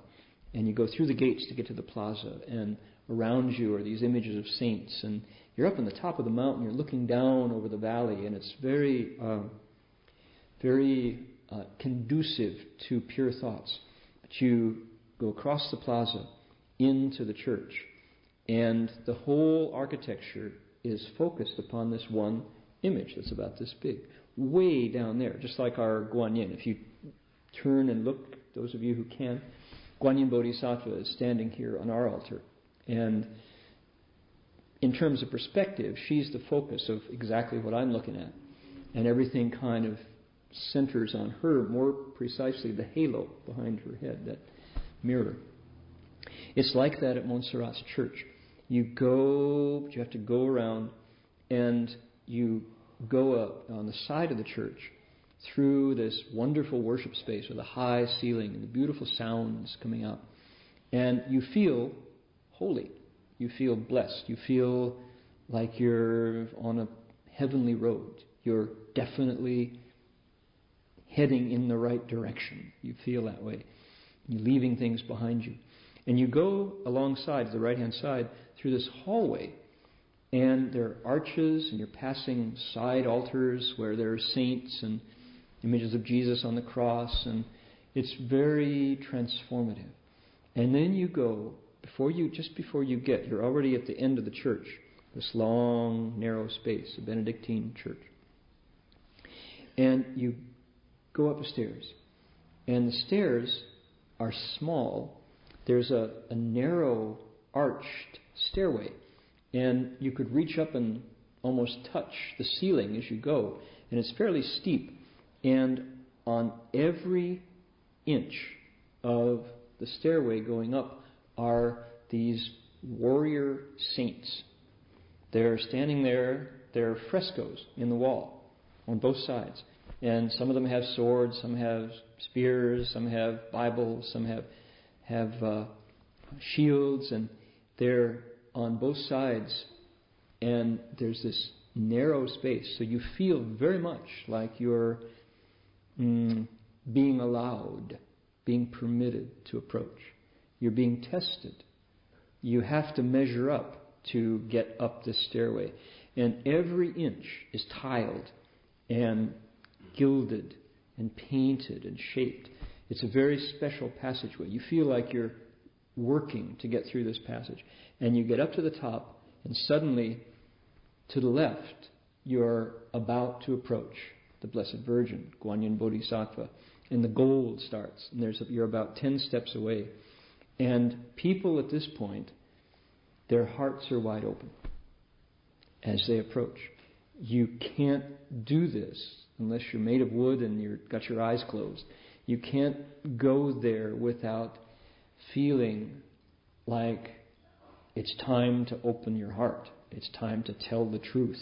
[0.53, 2.78] and you go through the gates to get to the plaza and
[3.10, 5.22] around you are these images of saints and
[5.56, 8.36] you're up on the top of the mountain, you're looking down over the valley and
[8.36, 9.39] it's very, uh,
[10.62, 12.58] very uh, conducive
[12.89, 13.80] to pure thoughts.
[14.22, 14.84] But you
[15.18, 16.26] go across the plaza
[16.78, 17.74] into the church
[18.49, 20.51] and the whole architecture
[20.84, 22.43] is focused upon this one
[22.84, 23.99] image that's about this big,
[24.38, 26.53] way down there, just like our Guanyin.
[26.53, 26.76] If you
[27.62, 29.41] turn and look, those of you who can,
[30.01, 32.41] Guanyin Bodhisattva is standing here on our altar.
[32.88, 33.28] And
[34.82, 38.32] in terms of perspective, she's the focus of exactly what I'm looking at.
[38.93, 39.97] And everything kind of
[40.72, 44.39] centers on her, more precisely the halo behind her head, that
[45.03, 45.36] mirror.
[46.56, 48.26] It's like that at Montserrat's church.
[48.70, 50.89] You go, you have to go around,
[51.49, 51.93] and
[52.26, 52.64] you
[53.10, 54.80] go up on the side of the church
[55.54, 60.20] through this wonderful worship space with a high ceiling and the beautiful sounds coming out.
[60.91, 61.91] And you feel
[62.52, 62.91] holy.
[63.38, 64.24] You feel blessed.
[64.28, 64.96] You feel
[65.50, 66.88] like you're on a
[67.34, 68.24] heavenly road.
[68.43, 69.80] You're definitely
[71.10, 72.72] heading in the right direction.
[72.82, 73.66] You feel that way.
[74.28, 75.56] You're leaving things behind you.
[76.08, 78.30] And you go alongside, the right hand side,
[78.60, 79.54] through this hallway.
[80.32, 85.00] And there are arches, and you're passing side altars where there are saints and
[85.66, 87.24] images of Jesus on the cross.
[87.26, 87.43] And
[87.93, 89.89] it's very transformative.
[90.55, 94.18] And then you go, before you, just before you get, you're already at the end
[94.18, 94.66] of the church,
[95.13, 97.99] this long, narrow space, a Benedictine church.
[99.78, 100.36] And you
[101.13, 101.86] go up the stairs.
[102.68, 103.63] And the stairs
[104.20, 105.20] are small.
[105.68, 107.18] There's a, a narrow,
[107.53, 108.20] arched
[108.51, 108.91] stairway.
[109.53, 111.01] And you could reach up and
[111.43, 113.57] almost touch the ceiling as you go.
[113.91, 114.95] And it's fairly steep.
[115.46, 115.84] And
[116.26, 117.43] on every
[118.08, 118.34] inch
[119.04, 119.46] of
[119.80, 121.04] the stairway going up
[121.38, 122.50] are these
[122.82, 123.60] warrior
[123.96, 124.43] saints.
[125.32, 128.43] They're standing there, they're frescoes in the wall
[128.88, 129.62] on both sides.
[130.02, 134.46] And some of them have swords, some have spears, some have Bibles, some have
[135.04, 135.66] have uh,
[136.56, 137.30] shields, and
[137.78, 138.24] they're
[138.56, 139.66] on both sides.
[140.41, 145.00] And there's this narrow space, so you feel very much like you're
[146.00, 146.48] mm,
[146.91, 147.98] being allowed,
[148.46, 150.00] being permitted to approach.
[150.60, 151.64] You're being tested.
[152.41, 155.72] You have to measure up to get up this stairway.
[156.16, 158.32] And every inch is tiled
[158.89, 159.34] and
[159.98, 160.56] gilded
[160.98, 162.50] and painted and shaped.
[162.89, 164.48] It's a very special passageway.
[164.48, 165.34] You feel like you're
[165.98, 167.66] working to get through this passage.
[168.00, 170.20] And you get up to the top, and suddenly,
[171.10, 171.89] to the left,
[172.24, 173.96] you're about to approach
[174.46, 176.50] the Blessed Virgin, Guanyin Bodhisattva.
[176.91, 179.88] And the gold starts, and there's, you're about 10 steps away.
[180.60, 182.30] And people at this point,
[183.28, 184.52] their hearts are wide open
[185.84, 186.58] as they approach.
[187.20, 188.06] You can't
[188.46, 191.84] do this unless you're made of wood and you've got your eyes closed.
[192.28, 192.78] You can't
[193.18, 194.58] go there without
[195.34, 196.02] feeling
[196.68, 197.12] like
[197.96, 199.68] it's time to open your heart.
[199.91, 201.39] It's time to tell the truth,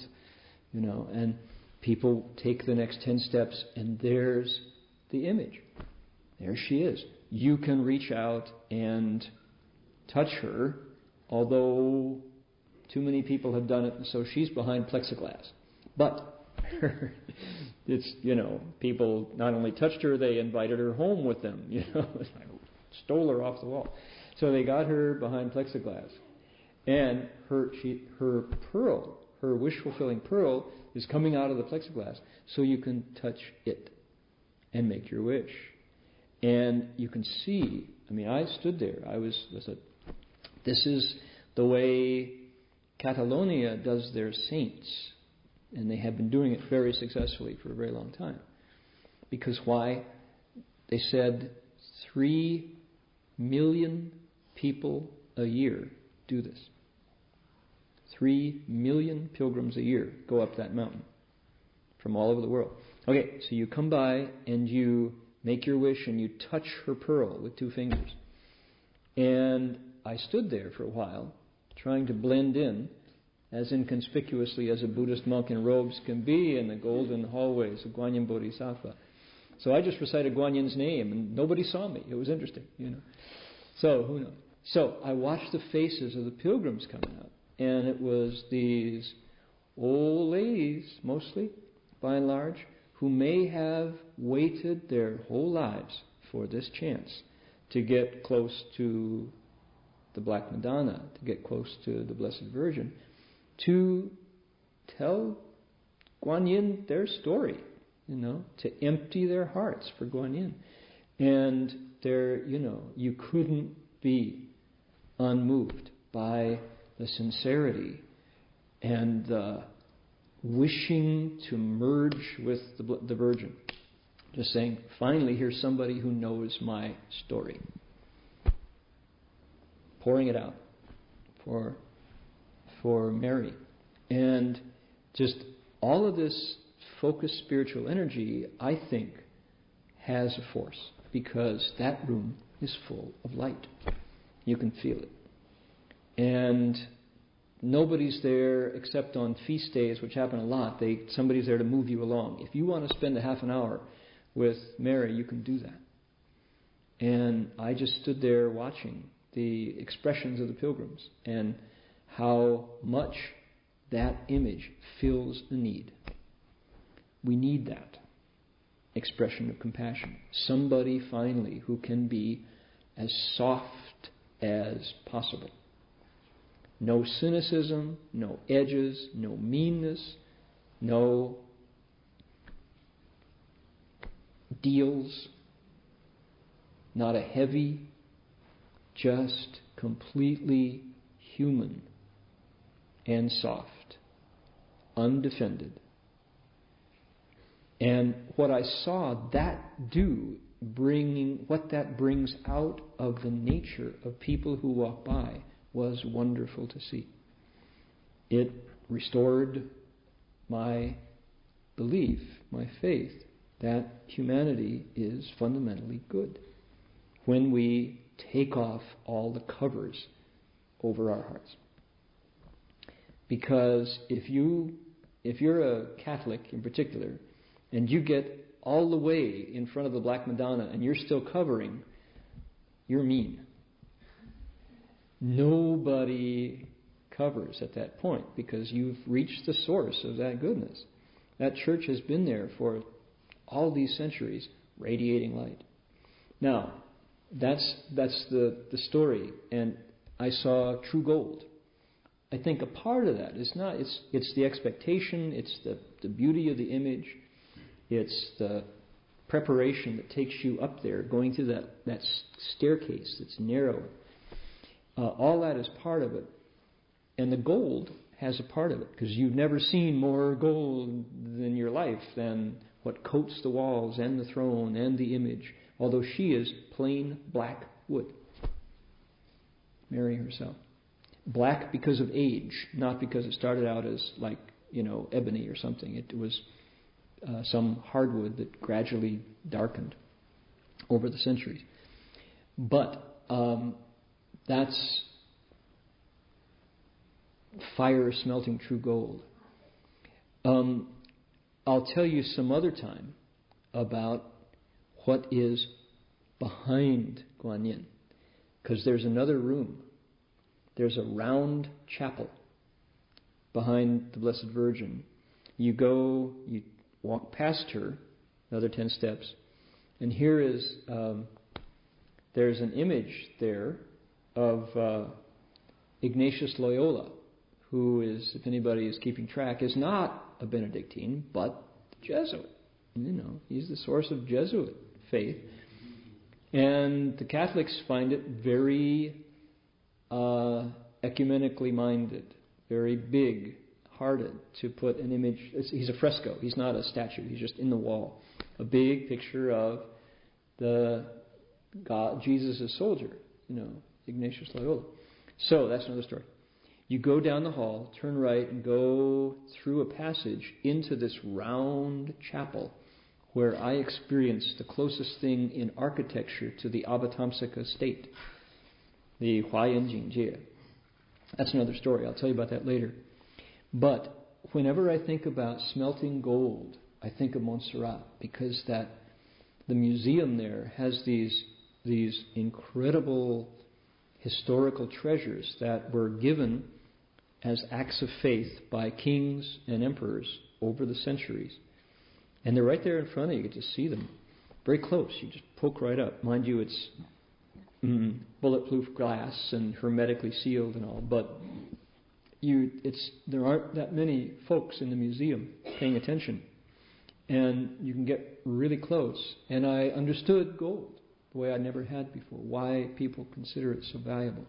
[0.72, 1.08] you know.
[1.12, 1.38] And
[1.84, 4.62] people take the next 10 steps, and there's
[5.12, 5.60] the image.
[6.40, 7.04] There she is.
[7.30, 9.24] You can reach out and
[10.12, 10.76] touch her,
[11.30, 12.18] although
[12.92, 15.46] too many people have done it, so she's behind plexiglass.
[15.98, 16.46] But
[17.88, 21.66] it's you know people not only touched her, they invited her home with them.
[21.70, 22.08] You know,
[23.06, 23.96] stole her off the wall.
[24.40, 26.10] So they got her behind plexiglass,
[26.86, 32.18] and her she, her pearl, her wish fulfilling pearl, is coming out of the plexiglass,
[32.56, 33.90] so you can touch it
[34.74, 35.52] and make your wish.
[36.42, 37.90] And you can see.
[38.10, 39.00] I mean, I stood there.
[39.08, 39.38] I was.
[39.56, 39.78] I said,
[40.64, 41.16] "This is
[41.56, 42.32] the way
[43.00, 45.12] Catalonia does their saints."
[45.76, 48.40] And they have been doing it very successfully for a very long time.
[49.30, 50.04] Because why?
[50.90, 51.50] They said
[52.12, 52.76] three
[53.38, 54.12] million
[54.56, 55.90] people a year
[56.28, 56.60] do this.
[58.24, 61.02] Three million pilgrims a year go up that mountain
[62.02, 62.72] from all over the world.
[63.06, 65.12] Okay, so you come by and you
[65.44, 68.14] make your wish and you touch her pearl with two fingers.
[69.18, 71.34] And I stood there for a while,
[71.76, 72.88] trying to blend in
[73.52, 77.92] as inconspicuously as a Buddhist monk in robes can be in the golden hallways of
[77.92, 78.96] Guanyin Bodhisattva.
[79.60, 82.06] So I just recited Guanyin's name, and nobody saw me.
[82.10, 83.02] It was interesting, you know.
[83.82, 84.34] So who knows?
[84.64, 89.14] So I watched the faces of the pilgrims coming up, and it was these
[89.78, 91.50] old ladies, mostly,
[92.02, 96.02] by and large, who may have waited their whole lives
[96.32, 97.24] for this chance
[97.70, 99.30] to get close to
[100.14, 102.94] the Black Madonna, to get close to the Blessed Virgin
[103.66, 104.10] to
[104.98, 105.38] tell
[106.24, 107.58] Guanyin their story,
[108.08, 110.54] you know, to empty their hearts for Guanyin.
[111.20, 111.74] And
[112.04, 114.50] there, you know, you couldn't be
[115.20, 116.60] unmoved by
[117.00, 118.02] the sincerity
[118.82, 119.64] and the
[120.44, 123.54] wishing to merge with the, the Virgin.
[124.34, 127.60] Just saying, finally, here's somebody who knows my story.
[130.02, 130.56] Pouring it out
[131.46, 131.76] for
[132.84, 133.54] for Mary.
[134.12, 134.60] And
[135.16, 135.36] just
[135.82, 136.56] all of this
[137.02, 139.12] focused spiritual energy, I think,
[140.00, 140.78] has a force
[141.12, 143.68] because that room is full of light.
[144.46, 145.10] You can feel it.
[146.18, 146.78] And
[147.62, 150.80] nobody's there except on feast days, which happen a lot.
[150.80, 152.46] They somebody's there to move you along.
[152.48, 153.82] If you want to spend a half an hour
[154.36, 155.80] with Mary, you can do that.
[157.00, 161.56] And I just stood there watching the expressions of the pilgrims and
[162.16, 163.16] how much
[163.92, 165.92] that image fills the need.
[167.24, 167.98] We need that
[168.96, 170.18] expression of compassion.
[170.32, 172.46] Somebody finally who can be
[172.98, 174.10] as soft
[174.42, 175.50] as possible.
[176.80, 180.16] No cynicism, no edges, no meanness,
[180.82, 181.38] no
[184.62, 185.28] deals,
[186.96, 187.90] not a heavy,
[188.96, 190.84] just completely
[191.18, 191.82] human
[193.06, 193.98] and soft,
[194.96, 195.74] undefended.
[197.82, 204.20] And what I saw that do, bringing what that brings out of the nature of
[204.20, 205.42] people who walk by,
[205.74, 207.08] was wonderful to see.
[208.30, 208.52] It
[208.90, 209.70] restored
[210.50, 210.96] my
[211.76, 212.20] belief,
[212.52, 213.12] my faith,
[213.62, 216.40] that humanity is fundamentally good
[217.26, 218.02] when we
[218.32, 220.08] take off all the covers
[220.84, 221.56] over our hearts.
[223.28, 224.74] Because if you
[225.24, 227.14] if you're a Catholic in particular,
[227.72, 231.22] and you get all the way in front of the Black Madonna and you're still
[231.22, 231.82] covering,
[232.88, 233.46] you're mean.
[235.26, 236.68] Nobody
[237.16, 240.84] covers at that point because you've reached the source of that goodness.
[241.40, 242.82] That church has been there for
[243.48, 244.46] all these centuries,
[244.78, 245.64] radiating light.
[246.42, 246.74] Now,
[247.32, 249.78] that's that's the, the story, and
[250.20, 251.46] I saw true gold.
[252.34, 256.10] I think a part of that is not it's it's the expectation, it's the, the
[256.10, 257.06] beauty of the image,
[257.90, 258.66] it's the
[259.30, 262.02] preparation that takes you up there, going through that, that
[262.56, 263.82] staircase that's narrow.
[264.98, 266.30] Uh, all that is part of it.
[267.18, 271.56] And the gold has a part of it because you've never seen more gold in
[271.56, 276.32] your life than what coats the walls and the throne and the image, although she
[276.32, 278.06] is plain black wood.
[279.90, 280.56] Mary herself.
[281.26, 284.40] Black because of age, not because it started out as like,
[284.72, 285.96] you know, ebony or something.
[285.96, 286.42] It was
[287.28, 289.96] uh, some hardwood that gradually darkened
[290.90, 291.62] over the centuries.
[292.58, 293.76] But um,
[294.48, 295.04] that's
[297.78, 299.22] fire smelting true gold.
[300.46, 300.90] Um,
[301.66, 303.14] I'll tell you some other time
[303.74, 304.26] about
[305.06, 305.66] what is
[306.40, 307.86] behind Guanyin,
[308.62, 309.78] because there's another room.
[310.76, 312.30] There's a round chapel
[313.54, 315.04] behind the Blessed Virgin.
[315.58, 316.64] You go, you
[317.04, 317.98] walk past her,
[318.52, 319.32] another 10 steps,
[320.00, 321.28] and here is um,
[322.34, 323.78] there's an image there
[324.36, 325.06] of uh,
[326.02, 327.10] Ignatius Loyola,
[327.72, 331.64] who is, if anybody is keeping track, is not a Benedictine, but
[332.02, 332.50] Jesuit.
[332.96, 334.76] You know, he's the source of Jesuit
[335.10, 335.38] faith.
[336.52, 339.26] And the Catholics find it very
[340.12, 340.66] uh,
[341.04, 342.36] ecumenically minded,
[342.70, 343.56] very big,
[343.90, 345.40] hearted to put an image.
[345.72, 346.36] He's a fresco.
[346.40, 347.28] He's not a statue.
[347.28, 348.22] He's just in the wall.
[348.60, 349.80] A big picture of
[350.60, 351.06] the
[351.84, 353.10] God, Jesus soldier.
[353.50, 353.70] You know,
[354.08, 354.82] Ignatius Loyola.
[355.38, 356.24] So that's another story.
[356.88, 362.14] You go down the hall, turn right, and go through a passage into this round
[362.32, 362.72] chapel
[363.34, 368.08] where I experienced the closest thing in architecture to the Avatamsaka state,
[369.20, 370.38] the Huayan Jingjie.
[371.38, 372.06] That's another story.
[372.06, 372.94] I'll tell you about that later.
[373.74, 374.16] But
[374.52, 378.90] whenever I think about smelting gold, I think of Montserrat because that
[379.68, 381.44] the museum there has these
[381.86, 383.50] these incredible
[384.24, 386.64] historical treasures that were given
[387.44, 390.28] as acts of faith by kings and emperors
[390.62, 391.52] over the centuries.
[392.46, 393.44] And they're right there in front of you.
[393.44, 394.08] You get to see them
[394.66, 395.12] very close.
[395.22, 396.24] You just poke right up.
[396.24, 396.88] Mind you, it's
[397.84, 401.30] mm, bulletproof glass and hermetically sealed and all, but
[402.40, 405.50] you, it's, there aren't that many folks in the museum
[405.80, 406.42] paying attention.
[407.28, 409.36] And you can get really close.
[409.50, 411.00] And I understood gold
[411.34, 414.46] the way I never had before, why people consider it so valuable.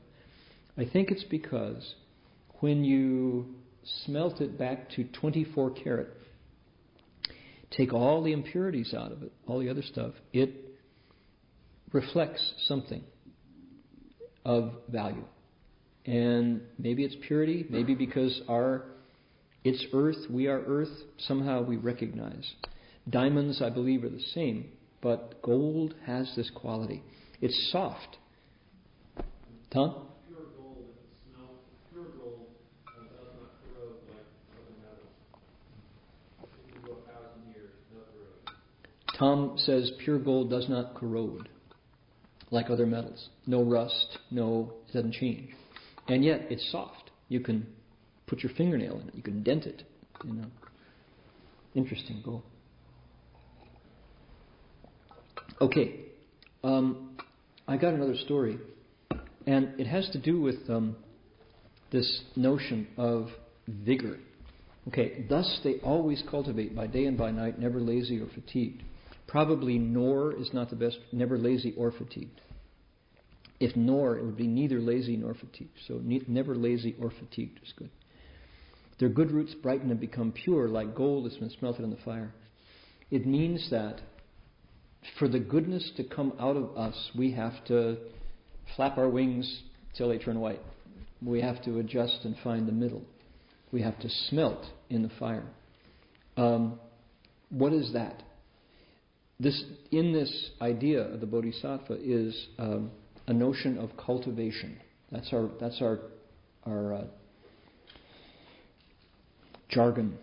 [0.77, 1.95] I think it's because
[2.61, 3.55] when you
[4.05, 6.09] smelt it back to 24 karat,
[7.71, 10.51] take all the impurities out of it, all the other stuff, it
[11.93, 13.03] reflects something
[14.45, 15.25] of value.
[16.07, 18.85] And maybe it's purity, maybe because our
[19.65, 20.93] it's earth, we are earth,
[21.27, 22.53] somehow we recognize.
[23.09, 24.67] Diamonds, I believe, are the same,
[25.05, 27.03] but gold has this quality.
[27.43, 28.17] It's soft.
[29.71, 30.07] Tom?
[30.27, 30.87] Pure gold,
[31.31, 31.59] smells,
[31.93, 32.47] pure gold
[32.89, 34.25] uh, does not corrode like
[34.57, 35.13] other metals.
[36.43, 39.19] It can go a thousand years, no corrosion.
[39.19, 41.51] Tom says pure gold does not corrode
[42.51, 43.29] like other metals.
[43.47, 45.51] No rust, no, it doesn't change.
[46.09, 47.11] And yet it's soft.
[47.29, 47.67] You can
[48.27, 49.83] put your fingernail in it, you can dent it.
[50.25, 50.47] You know.
[51.75, 52.45] Interesting gold.
[55.61, 56.01] Okay,
[56.63, 57.17] um,
[57.69, 58.59] I got another story,
[59.47, 60.97] and it has to do with um,
[61.93, 63.29] this notion of
[63.69, 64.19] vigor.
[64.89, 68.83] Okay, thus they always cultivate by day and by night, never lazy or fatigued.
[69.27, 72.41] Probably nor is not the best, never lazy or fatigued.
[73.61, 75.79] If nor, it would be neither lazy nor fatigued.
[75.89, 77.91] So ne- never lazy or fatigued is good.
[78.99, 82.33] Their good roots brighten and become pure, like gold that's been smelted in the fire.
[83.11, 84.01] It means that
[85.19, 87.97] for the goodness to come out of us, we have to
[88.77, 89.63] flap our wings
[89.97, 90.61] till they turn white.
[91.23, 93.03] We have to adjust and find the middle.
[93.73, 95.47] We have to smelt in the fire.
[96.37, 96.79] Um,
[97.51, 98.23] what is that?
[99.41, 102.91] This, in this idea of the Bodhisattva is um,
[103.27, 104.79] a notion of cultivation.
[105.11, 105.99] That's our that's our
[106.67, 107.05] our uh,
[109.69, 110.19] jargon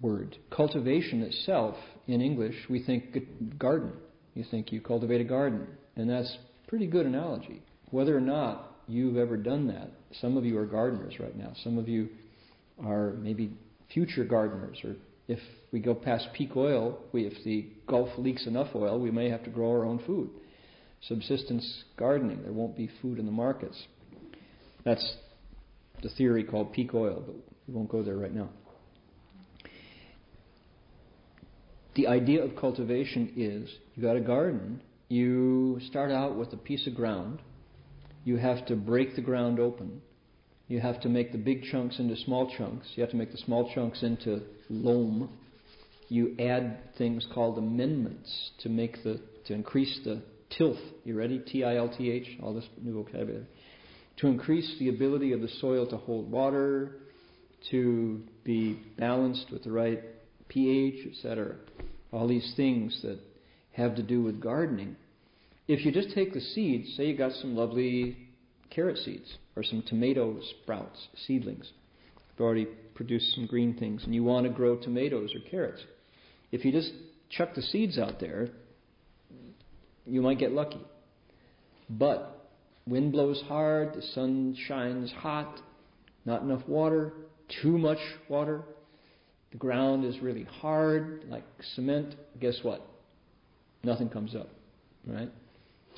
[0.00, 0.36] word.
[0.50, 1.76] Cultivation itself,
[2.06, 3.92] in English, we think garden.
[4.34, 5.66] You think you cultivate a garden,
[5.96, 6.36] and that's
[6.68, 7.62] pretty good analogy.
[7.90, 11.52] Whether or not you've ever done that, some of you are gardeners right now.
[11.62, 12.08] Some of you
[12.82, 13.56] are maybe
[13.92, 14.96] future gardeners, or
[15.28, 15.38] if
[15.72, 19.44] we go past peak oil, we, if the Gulf leaks enough oil, we may have
[19.44, 20.30] to grow our own food.
[21.02, 23.80] Subsistence gardening, there won't be food in the markets.
[24.84, 25.16] That's
[26.02, 28.50] the theory called peak oil, but we won't go there right now.
[31.94, 36.86] The idea of cultivation is you got a garden, you start out with a piece
[36.86, 37.40] of ground,
[38.24, 40.02] you have to break the ground open,
[40.66, 43.38] you have to make the big chunks into small chunks, you have to make the
[43.38, 45.30] small chunks into loam.
[46.08, 50.22] You add things called amendments to make the to increase the
[50.56, 50.78] tilth.
[51.04, 51.38] You ready?
[51.38, 53.46] T I L T H, all this new vocabulary.
[54.18, 56.96] To increase the ability of the soil to hold water,
[57.70, 60.00] to be balanced with the right
[60.48, 61.56] pH, etc.
[62.12, 63.18] All these things that
[63.72, 64.96] have to do with gardening.
[65.66, 68.16] If you just take the seeds, say you got some lovely
[68.70, 71.70] carrot seeds or some tomato sprouts, seedlings,
[72.30, 75.82] you've already produced some green things, and you want to grow tomatoes or carrots.
[76.52, 76.92] If you just
[77.30, 78.50] chuck the seeds out there,
[80.06, 80.80] you might get lucky.
[81.88, 82.48] But
[82.86, 85.60] wind blows hard, the sun shines hot,
[86.24, 87.12] not enough water,
[87.62, 88.62] too much water,
[89.54, 91.44] the ground is really hard, like
[91.76, 92.84] cement, guess what?
[93.84, 94.48] Nothing comes up,
[95.06, 95.30] right?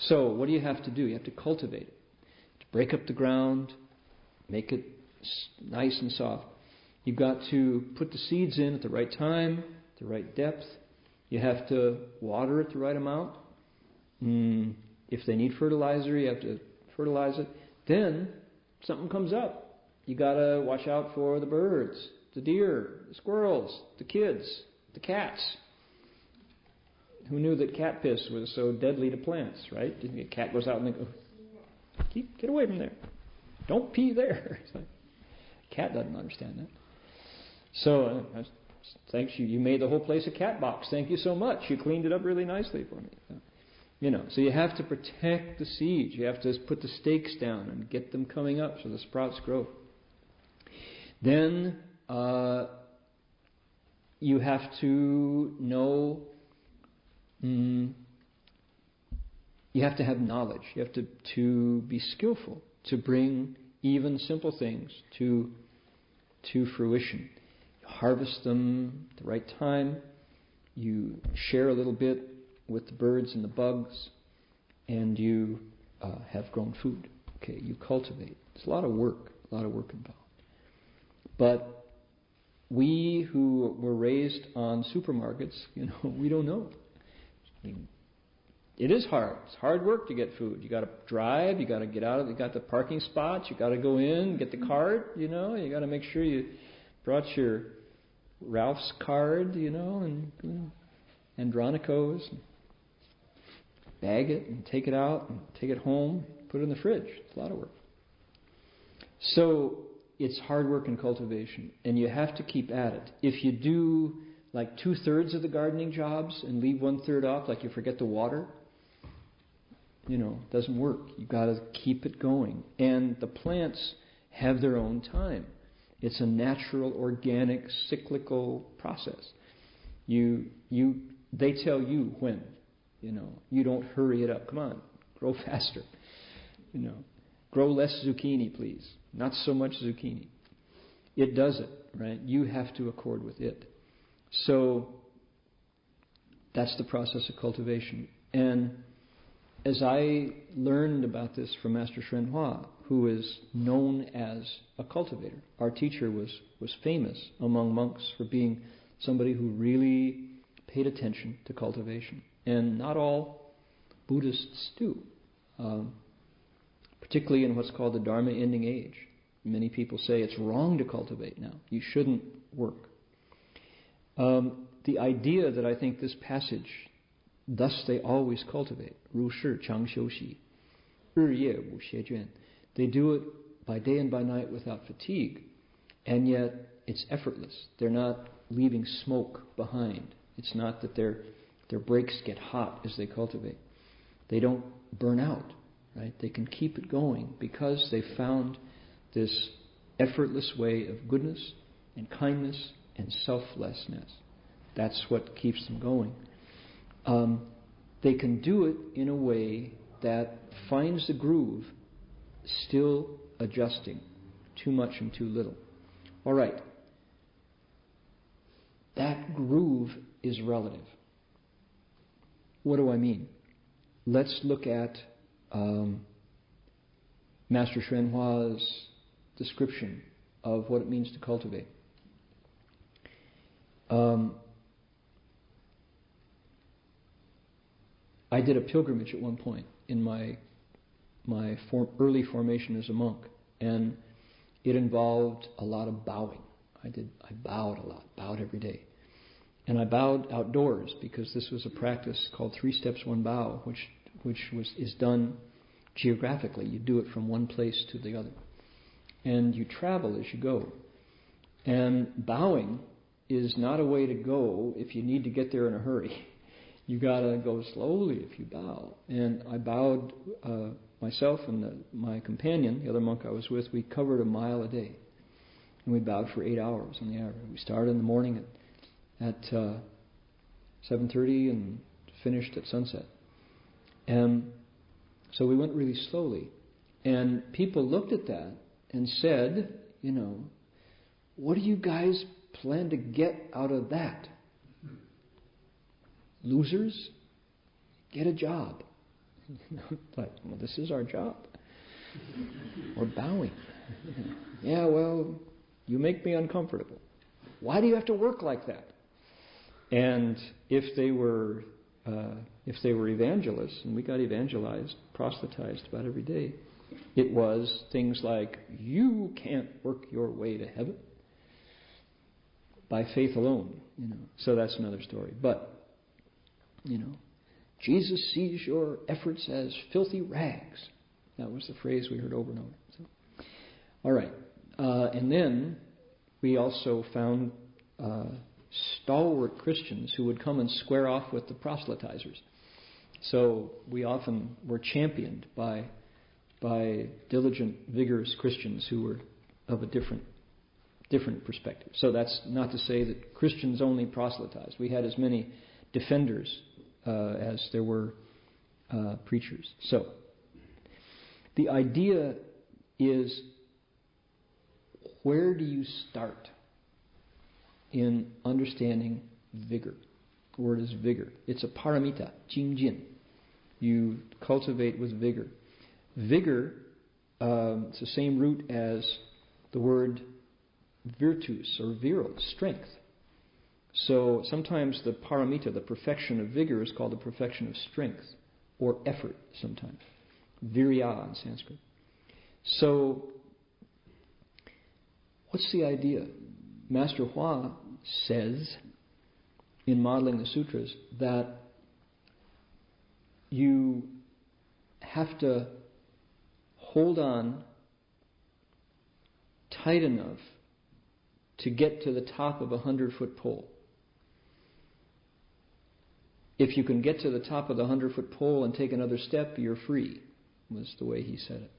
[0.08, 1.04] So, what do you have to do?
[1.04, 1.98] You have to cultivate it.
[2.60, 3.72] To break up the ground,
[4.50, 4.84] make it
[5.66, 6.44] nice and soft.
[7.04, 9.64] You've got to put the seeds in at the right time,
[10.00, 10.64] the right depth.
[11.30, 13.36] You have to water it the right amount.
[14.22, 14.74] Mm,
[15.08, 16.60] if they need fertilizer, you have to
[16.94, 17.48] fertilize it.
[17.88, 18.28] Then
[18.82, 19.80] something comes up.
[20.04, 21.96] You got to watch out for the birds
[22.36, 24.62] the deer, the squirrels, the kids,
[24.94, 25.40] the cats.
[27.30, 29.96] Who knew that cat piss was so deadly to plants, right?
[30.04, 31.08] A cat goes out and they go,
[32.12, 32.92] Keep, get away from there.
[33.66, 34.60] Don't pee there.
[35.70, 36.68] cat doesn't understand that.
[37.72, 38.42] So, uh,
[39.10, 39.46] thanks you.
[39.46, 40.86] You made the whole place a cat box.
[40.90, 41.62] Thank you so much.
[41.68, 43.40] You cleaned it up really nicely for me.
[43.98, 46.14] You know, so you have to protect the seeds.
[46.14, 49.40] You have to put the stakes down and get them coming up so the sprouts
[49.44, 49.66] grow.
[51.22, 51.78] Then
[52.08, 52.66] uh,
[54.20, 56.20] you have to know,
[57.44, 57.92] mm,
[59.72, 60.62] you have to have knowledge.
[60.74, 65.50] You have to, to be skillful to bring even simple things to,
[66.52, 67.28] to fruition.
[67.82, 69.98] You harvest them at the right time.
[70.76, 72.22] You share a little bit
[72.68, 74.10] with the birds and the bugs,
[74.88, 75.60] and you
[76.02, 77.08] uh, have grown food.
[77.42, 78.36] Okay, you cultivate.
[78.54, 80.18] It's a lot of work, a lot of work involved.
[81.38, 81.85] But
[82.70, 86.70] we who were raised on supermarkets, you know, we don't know.
[87.62, 87.88] I mean,
[88.76, 89.36] it is hard.
[89.46, 90.62] It's hard work to get food.
[90.62, 91.60] You got to drive.
[91.60, 92.28] You got to get out of.
[92.28, 93.46] You got the parking spots.
[93.48, 95.12] You got to go in, get the cart.
[95.16, 96.46] You know, you got to make sure you
[97.04, 97.62] brought your
[98.42, 99.54] Ralph's card.
[99.56, 100.70] You know, and you know,
[101.38, 102.28] Andronico's.
[104.02, 106.26] Bag it and take it out and take it home.
[106.50, 107.06] Put it in the fridge.
[107.06, 107.70] It's a lot of work.
[109.20, 109.78] So
[110.18, 113.10] it's hard work and cultivation, and you have to keep at it.
[113.22, 114.16] If you do
[114.52, 117.98] like two thirds of the gardening jobs and leave one third off, like you forget
[117.98, 118.46] to water,
[120.08, 121.00] you know, it doesn't work.
[121.16, 122.62] You got to keep it going.
[122.78, 123.94] And the plants
[124.30, 125.46] have their own time.
[126.00, 129.32] It's a natural, organic, cyclical process.
[130.06, 130.96] You, you,
[131.32, 132.42] they tell you when.
[133.00, 134.48] You know, you don't hurry it up.
[134.48, 134.80] Come on,
[135.18, 135.82] grow faster.
[136.72, 136.94] You know,
[137.50, 138.86] grow less zucchini, please.
[139.16, 140.26] Not so much zucchini.
[141.16, 142.20] It does it, right?
[142.20, 143.64] You have to accord with it.
[144.44, 144.88] So
[146.54, 148.08] that's the process of cultivation.
[148.34, 148.72] And
[149.64, 154.48] as I learned about this from Master Hsuan Hua, who is known as
[154.78, 158.60] a cultivator, our teacher was, was famous among monks for being
[159.00, 160.30] somebody who really
[160.66, 162.22] paid attention to cultivation.
[162.44, 163.54] And not all
[164.06, 164.98] Buddhists do,
[165.58, 165.94] um,
[167.00, 168.94] particularly in what's called the Dharma ending age.
[169.44, 171.52] Many people say it's wrong to cultivate now.
[171.70, 172.22] You shouldn't
[172.52, 172.88] work.
[174.16, 176.88] Um, the idea that I think this passage,
[177.46, 180.38] thus they always cultivate, Ru Shi Chang Xiu Xi,
[181.16, 182.28] Ye Wu Xie Juan.
[182.76, 183.22] They do it
[183.66, 185.42] by day and by night without fatigue,
[186.04, 186.54] and yet
[186.86, 187.66] it's effortless.
[187.78, 190.14] They're not leaving smoke behind.
[190.36, 191.18] It's not that their
[191.68, 193.58] their brakes get hot as they cultivate.
[194.28, 194.64] They don't
[194.98, 195.52] burn out,
[195.96, 196.14] right?
[196.20, 198.58] They can keep it going because they found
[199.14, 199.50] this
[199.98, 201.52] effortless way of goodness
[201.96, 204.10] and kindness and selflessness.
[204.76, 206.12] That's what keeps them going.
[207.06, 207.46] Um,
[208.02, 209.72] they can do it in a way
[210.02, 210.34] that
[210.68, 211.64] finds the groove,
[212.66, 213.08] still
[213.40, 214.00] adjusting
[214.62, 215.54] too much and too little.
[216.24, 216.54] All right.
[218.96, 219.90] That groove
[220.22, 220.80] is relative.
[222.62, 223.28] What do I mean?
[224.06, 224.96] Let's look at
[225.52, 226.04] um,
[227.48, 228.86] Master Hsuan Hua's
[229.36, 230.02] description
[230.42, 231.68] of what it means to cultivate.
[233.90, 234.34] Um,
[238.30, 240.38] I did a pilgrimage at one point in my
[241.26, 243.18] my form, early formation as a monk,
[243.60, 243.96] and
[244.64, 246.42] it involved a lot of bowing.
[246.84, 248.82] I did I bowed a lot, bowed every day,
[249.66, 253.88] and I bowed outdoors because this was a practice called three steps one bow, which
[254.22, 255.36] which was is done
[255.94, 256.66] geographically.
[256.66, 258.32] You do it from one place to the other,
[259.24, 260.72] and you travel as you go.
[261.64, 262.80] And bowing
[263.28, 266.26] is not a way to go if you need to get there in a hurry.
[266.88, 268.94] You gotta go slowly if you bow.
[269.08, 270.12] And I bowed
[270.44, 270.68] uh,
[271.00, 273.66] myself and the, my companion, the other monk I was with.
[273.72, 274.92] We covered a mile a day,
[275.84, 277.50] and we bowed for eight hours on the average.
[277.50, 278.44] We started in the morning at
[279.20, 279.74] at uh,
[280.90, 281.78] 7:30 and
[282.22, 283.06] finished at sunset.
[284.06, 284.52] And
[285.32, 286.48] so we went really slowly.
[287.04, 288.52] And people looked at that
[288.90, 290.40] and said, you know,
[291.36, 292.24] what do you guys
[292.54, 294.28] plan to get out of that?
[296.42, 297.10] Losers?
[298.12, 298.82] Get a job.
[300.16, 301.36] like, well, this is our job.
[302.96, 303.52] We're bowing.
[304.62, 305.38] yeah, well,
[305.86, 306.98] you make me uncomfortable.
[307.60, 308.88] Why do you have to work like that?
[309.92, 310.36] And
[310.68, 311.64] if they were
[312.06, 312.34] uh,
[312.66, 316.52] if they were evangelists, and we got evangelized, proselytized about every day,
[317.16, 320.96] it was things like, "You can't work your way to heaven
[322.88, 325.34] by faith alone." You know, so that's another story.
[325.40, 325.88] But
[326.84, 327.12] you know,
[327.80, 330.88] Jesus sees your efforts as filthy rags.
[331.38, 332.74] That was the phrase we heard over and over.
[332.96, 333.04] So,
[334.04, 334.32] all right,
[334.78, 335.76] uh, and then
[336.40, 337.50] we also found
[338.02, 338.26] uh,
[339.02, 342.36] stalwart Christians who would come and square off with the proselytizers.
[343.30, 345.86] So we often were championed by
[346.60, 349.20] by diligent, vigorous Christians who were
[349.68, 350.22] of a different
[351.10, 351.92] different perspective.
[351.94, 354.76] So that's not to say that Christians only proselytized.
[354.78, 355.52] We had as many
[355.92, 356.62] defenders
[357.06, 358.14] uh, as there were
[358.90, 359.70] uh, preachers.
[359.82, 360.06] So
[361.54, 362.34] the idea
[362.98, 363.40] is
[365.22, 366.48] where do you start
[367.92, 369.22] in understanding
[369.54, 369.94] vigor?
[370.56, 371.32] The word is vigor.
[371.46, 373.00] It's a paramita, jingjin.
[373.78, 375.48] You cultivate with vigor.
[376.16, 376.74] Vigor,
[377.40, 379.06] um, it's the same root as
[379.72, 380.22] the word
[381.18, 382.88] virtus or virile, strength.
[383.92, 388.24] So sometimes the paramita, the perfection of vigor, is called the perfection of strength
[388.78, 390.00] or effort sometimes.
[390.64, 391.78] Virya in Sanskrit.
[392.64, 393.28] So,
[395.50, 396.26] what's the idea?
[396.88, 397.72] Master Hua
[398.26, 398.76] says
[399.86, 401.46] in modeling the sutras that
[403.50, 404.04] you
[405.00, 405.66] have to
[406.76, 407.62] hold on
[409.84, 410.38] tight enough
[411.58, 413.68] to get to the top of a hundred foot pole.
[416.58, 419.18] If you can get to the top of the hundred foot pole and take another
[419.18, 420.20] step, you're free,
[420.70, 421.70] was the way he said it.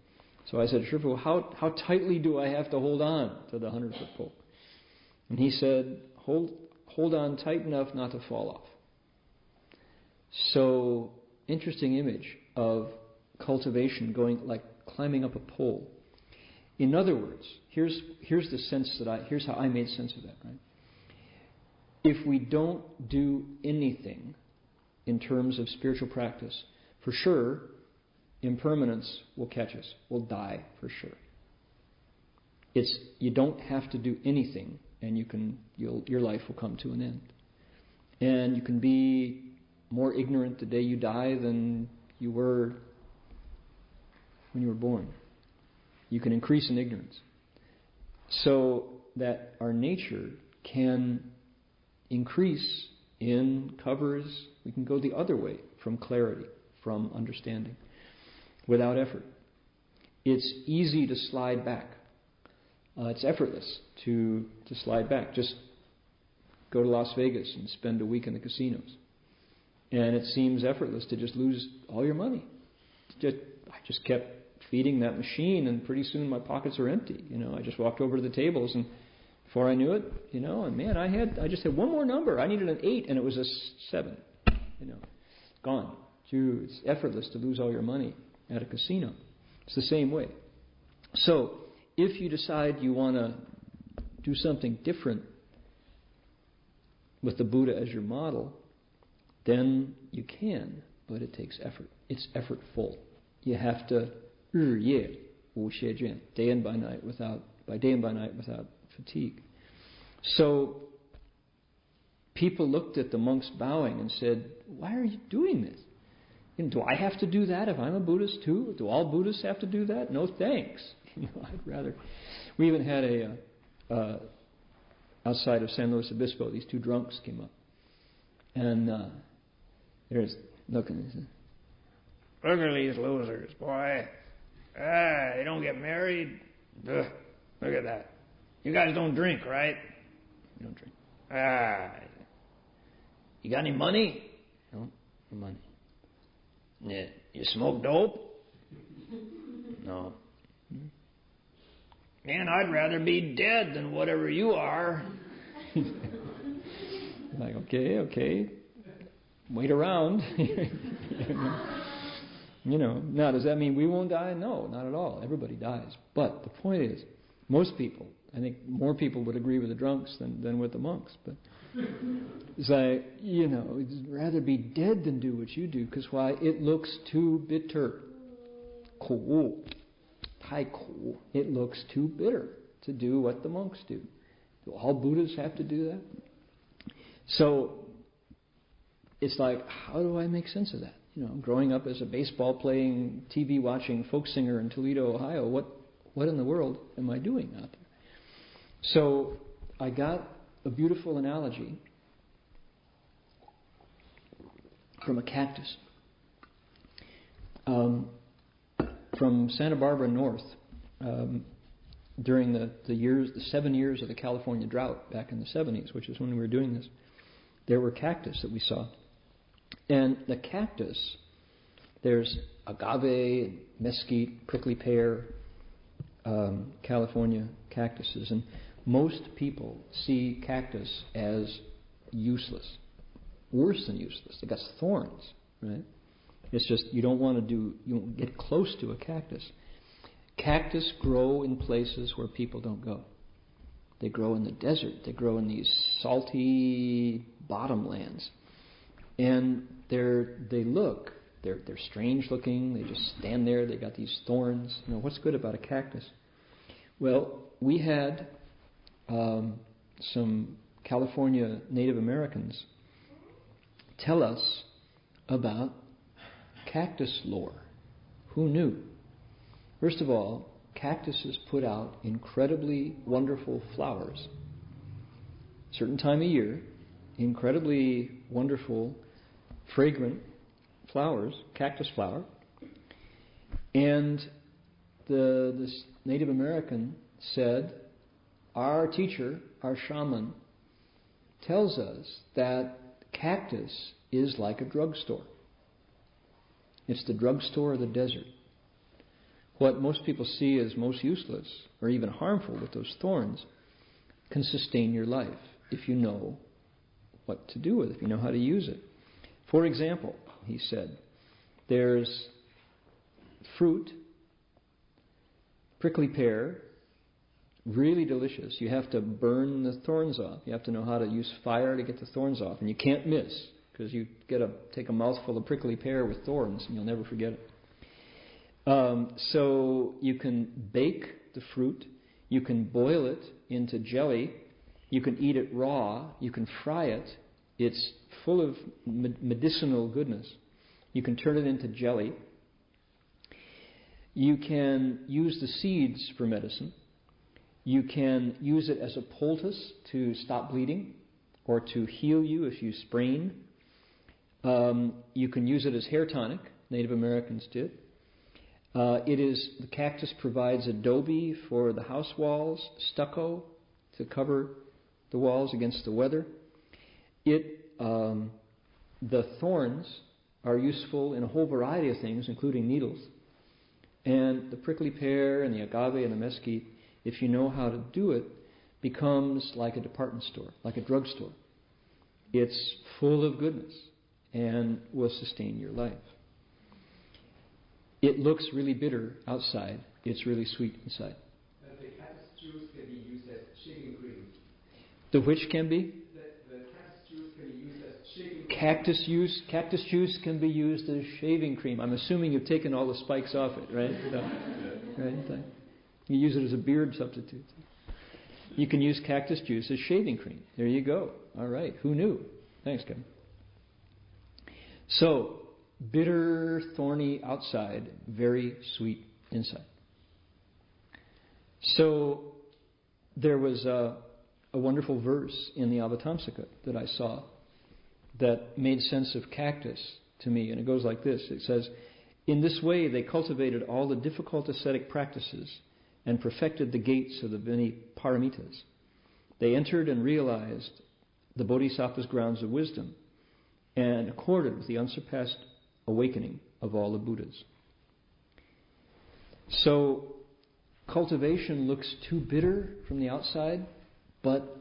[0.52, 3.70] So I said, Shifu, how, how tightly do I have to hold on to the
[3.70, 4.34] hundred foot pole?
[5.30, 6.52] And he said, hold,
[6.86, 8.70] hold on tight enough not to fall off.
[10.54, 11.12] So,
[11.48, 12.92] interesting image of
[13.40, 15.88] cultivation going like climbing up a pole.
[16.80, 20.24] In other words, here's, here's the sense that I, here's how I made sense of
[20.24, 20.60] that, right?
[22.04, 24.36] If we don't do anything
[25.06, 26.64] in terms of spiritual practice,
[27.04, 27.62] for sure,
[28.42, 29.94] impermanence will catch us.
[30.10, 31.18] We'll die for sure.
[32.76, 36.92] It's you don't have to do anything, and you can your life will come to
[36.92, 37.22] an end.
[38.20, 39.44] And you can be
[39.90, 42.74] more ignorant the day you die than you were
[44.54, 45.08] when you were born.
[46.10, 47.20] You can increase in ignorance.
[48.30, 50.30] So that our nature
[50.64, 51.32] can
[52.10, 52.88] increase
[53.20, 54.26] in covers,
[54.66, 56.46] we can go the other way from clarity,
[56.84, 57.76] from understanding,
[58.68, 59.26] without effort.
[60.26, 61.88] It's easy to slide back.
[63.00, 65.34] Uh, it's effortless to, to slide back.
[65.34, 65.54] Just
[66.72, 68.96] go to Las Vegas and spend a week in the casinos.
[69.92, 72.44] And it seems effortless to just lose all your money.
[73.20, 73.38] Just,
[73.70, 74.28] I just kept
[74.70, 77.24] feeding that machine, and pretty soon my pockets are empty.
[77.30, 78.86] You know, I just walked over to the tables, and
[79.46, 82.06] before I knew it, you know, and man, I had I just had one more
[82.06, 82.40] number.
[82.40, 83.46] I needed an eight, and it was a
[83.92, 84.18] seven.
[84.80, 84.98] You know,
[85.64, 85.96] gone.
[86.30, 88.14] It's effortless to lose all your money
[88.50, 89.14] at a casino.
[89.66, 90.28] It's the same way.
[91.16, 91.60] So,
[91.97, 93.35] if you decide you want to
[94.23, 95.23] do something different
[97.23, 98.53] with the Buddha as your model,
[99.45, 101.89] then you can, but it takes effort.
[102.09, 102.97] It's effortful.
[103.43, 104.09] You have to
[104.53, 105.11] 日夜
[105.55, 109.43] 无懈倦, day and by night without by day and by night without fatigue.
[110.37, 110.83] So
[112.35, 115.81] people looked at the monks bowing and said, "Why are you doing this?
[116.59, 118.75] And do I have to do that if I'm a Buddhist too?
[118.77, 120.13] Do all Buddhists have to do that?
[120.13, 120.83] No, thanks.
[121.22, 121.96] You know, I'd rather."
[122.58, 123.38] We even had a
[123.90, 124.20] uh, uh,
[125.26, 126.50] outside of San Luis Obispo.
[126.50, 127.52] These two drunks came up,
[128.56, 129.06] and uh,
[130.10, 130.36] there's
[130.70, 131.28] looking.
[132.44, 134.08] Look at these losers, boy.
[134.80, 136.40] Ah, they don't get married.
[136.88, 137.06] Ugh,
[137.62, 138.12] look at that.
[138.64, 139.76] You guys don't drink, right?
[140.60, 140.94] You don't drink.
[141.32, 141.92] Ah.
[143.42, 144.24] You got any money?
[144.74, 144.90] No,
[145.32, 145.58] no money.
[146.86, 147.06] Yeah.
[147.34, 148.44] You smoke dope?
[149.86, 150.14] No.
[152.28, 155.04] Man, I'd rather be dead than whatever you are.
[157.40, 158.52] like, okay, okay.
[159.50, 160.22] Wait around.
[162.68, 164.34] You know, now does that mean we won't die?
[164.34, 165.22] No, not at all.
[165.24, 165.96] Everybody dies.
[166.14, 167.02] But the point is,
[167.48, 170.78] most people, I think more people would agree with the drunks than, than with the
[170.78, 171.14] monks.
[171.24, 171.36] But
[172.58, 176.32] it's like, you know, rather be dead than do what you do, because why?
[176.42, 178.02] It looks too bitter.
[179.00, 179.64] Cool.
[180.50, 181.22] Cool.
[181.34, 182.50] It looks too bitter
[182.84, 184.02] to do what the monks do.
[184.66, 186.02] Do all Buddhas have to do that?
[187.28, 187.86] So
[189.20, 190.94] it's like, how do I make sense of that?
[191.18, 195.48] you know, growing up as a baseball playing, TV watching folk singer in Toledo, Ohio,
[195.48, 195.66] what,
[196.14, 197.88] what in the world am I doing out there?
[198.84, 199.38] So
[199.80, 200.28] I got
[200.64, 201.80] a beautiful analogy
[205.04, 205.78] from a cactus.
[207.66, 208.10] Um,
[209.18, 210.44] from Santa Barbara North,
[211.02, 211.46] um,
[212.22, 215.94] during the, the years, the seven years of the California drought back in the 70s,
[215.94, 216.88] which is when we were doing this,
[217.68, 218.88] there were cactus that we saw
[219.90, 221.18] and the cactus,
[222.04, 225.26] there's agave, mesquite, prickly pear,
[226.26, 228.44] um, California cactuses, and
[228.86, 231.60] most people see cactus as
[232.12, 232.78] useless,
[233.52, 234.38] worse than useless.
[234.42, 235.84] They got thorns, right?
[236.52, 239.44] It's just you don't want to do, you don't get close to a cactus.
[240.38, 243.02] Cactus grow in places where people don't go.
[244.00, 244.94] They grow in the desert.
[245.06, 245.70] They grow in these
[246.02, 248.28] salty bottomlands.
[249.18, 251.12] And they're, they look,
[251.44, 252.76] they're, they're strange looking.
[252.76, 253.66] They just stand there.
[253.66, 254.78] They got these thorns.
[254.86, 256.06] You know, what's good about a cactus?
[257.00, 258.28] Well, we had
[259.10, 259.60] um,
[260.14, 262.64] some California Native Americans
[263.98, 264.64] tell us
[265.28, 265.74] about
[266.72, 267.64] cactus lore.
[268.30, 268.78] Who knew?
[269.80, 274.28] First of all, cactuses put out incredibly wonderful flowers.
[275.72, 276.62] Certain time of year,
[277.18, 278.94] incredibly wonderful
[279.76, 280.20] fragrant
[280.92, 282.24] flowers, cactus flower.
[283.74, 284.20] And
[285.08, 286.96] the this Native American
[287.34, 287.74] said
[288.56, 290.34] our teacher, our shaman,
[291.46, 292.78] tells us that
[293.14, 295.24] cactus is like a drugstore.
[296.88, 298.26] It's the drugstore of the desert.
[299.58, 301.48] What most people see as most useless
[301.82, 303.44] or even harmful with those thorns
[304.30, 305.28] can sustain your life
[305.72, 306.38] if you know
[307.26, 308.80] what to do with it, if you know how to use it.
[309.52, 310.16] For example,
[310.46, 310.98] he said,
[311.68, 312.28] there's
[313.58, 313.90] fruit,
[315.80, 316.62] prickly pear,
[317.66, 318.56] really delicious.
[318.60, 320.40] You have to burn the thorns off.
[320.46, 322.76] You have to know how to use fire to get the thorns off, and you
[322.76, 323.34] can't miss
[323.78, 327.04] because you get a take a mouthful of prickly pear with thorns, and you'll never
[327.04, 327.50] forget it.
[328.66, 331.06] Um, so you can bake
[331.36, 331.86] the fruit,
[332.30, 334.34] you can boil it into jelly,
[334.90, 337.08] you can eat it raw, you can fry it.
[337.60, 337.92] It's
[338.24, 338.56] full of
[338.86, 340.28] medicinal goodness.
[340.94, 342.14] You can turn it into jelly.
[344.14, 346.74] You can use the seeds for medicine.
[347.64, 350.94] You can use it as a poultice to stop bleeding
[351.46, 353.34] or to heal you if you sprain.
[354.48, 356.40] Um, you can use it as hair tonic.
[356.70, 357.72] Native Americans did.
[358.74, 363.44] Uh, it is the cactus provides adobe for the house walls, stucco
[363.98, 364.52] to cover
[365.12, 366.26] the walls against the weather.
[367.26, 368.32] It um,
[369.02, 369.86] the thorns
[370.46, 373.00] are useful in a whole variety of things, including needles.
[374.06, 376.64] And the prickly pear and the agave and the mesquite
[377.04, 378.24] if you know how to do it,
[378.82, 381.32] becomes like a department store, like a drugstore.
[382.32, 383.74] It's full of goodness
[384.34, 385.94] and will sustain your life.
[388.02, 391.16] It looks really bitter outside, it's really sweet inside.
[391.82, 394.26] The cactus juice can be used as shaving cream.
[395.12, 395.94] The which can be?
[396.14, 398.60] The, the cactus juice can be used as shaving cream.
[398.60, 401.80] Cactus juice, cactus juice can be used as shaving cream.
[401.80, 403.92] I'm assuming you've taken all the spikes off it, right?
[404.98, 405.44] So, right?
[406.08, 407.46] You use it as a beard substitute.
[408.56, 410.42] You can use cactus juice as shaving cream.
[410.58, 411.12] There you go.
[411.38, 411.76] All right.
[411.84, 412.26] Who knew?
[412.64, 413.04] Thanks, Kevin.
[414.90, 415.42] So,
[415.92, 419.66] bitter, thorny outside, very sweet inside.
[421.62, 422.36] So,
[423.18, 423.98] there was a,
[424.54, 427.24] a wonderful verse in the Avatamsaka that I saw
[428.20, 429.80] that made sense of cactus
[430.20, 431.68] to me, and it goes like this It says,
[432.26, 435.52] In this way, they cultivated all the difficult ascetic practices
[436.06, 438.62] and perfected the gates of the many paramitas.
[439.40, 440.72] They entered and realized
[441.36, 442.96] the Bodhisattva's grounds of wisdom
[443.78, 445.38] and accorded with the unsurpassed
[445.88, 447.44] awakening of all the Buddhas.
[449.50, 450.16] So,
[450.92, 453.68] cultivation looks too bitter from the outside,
[454.24, 454.58] but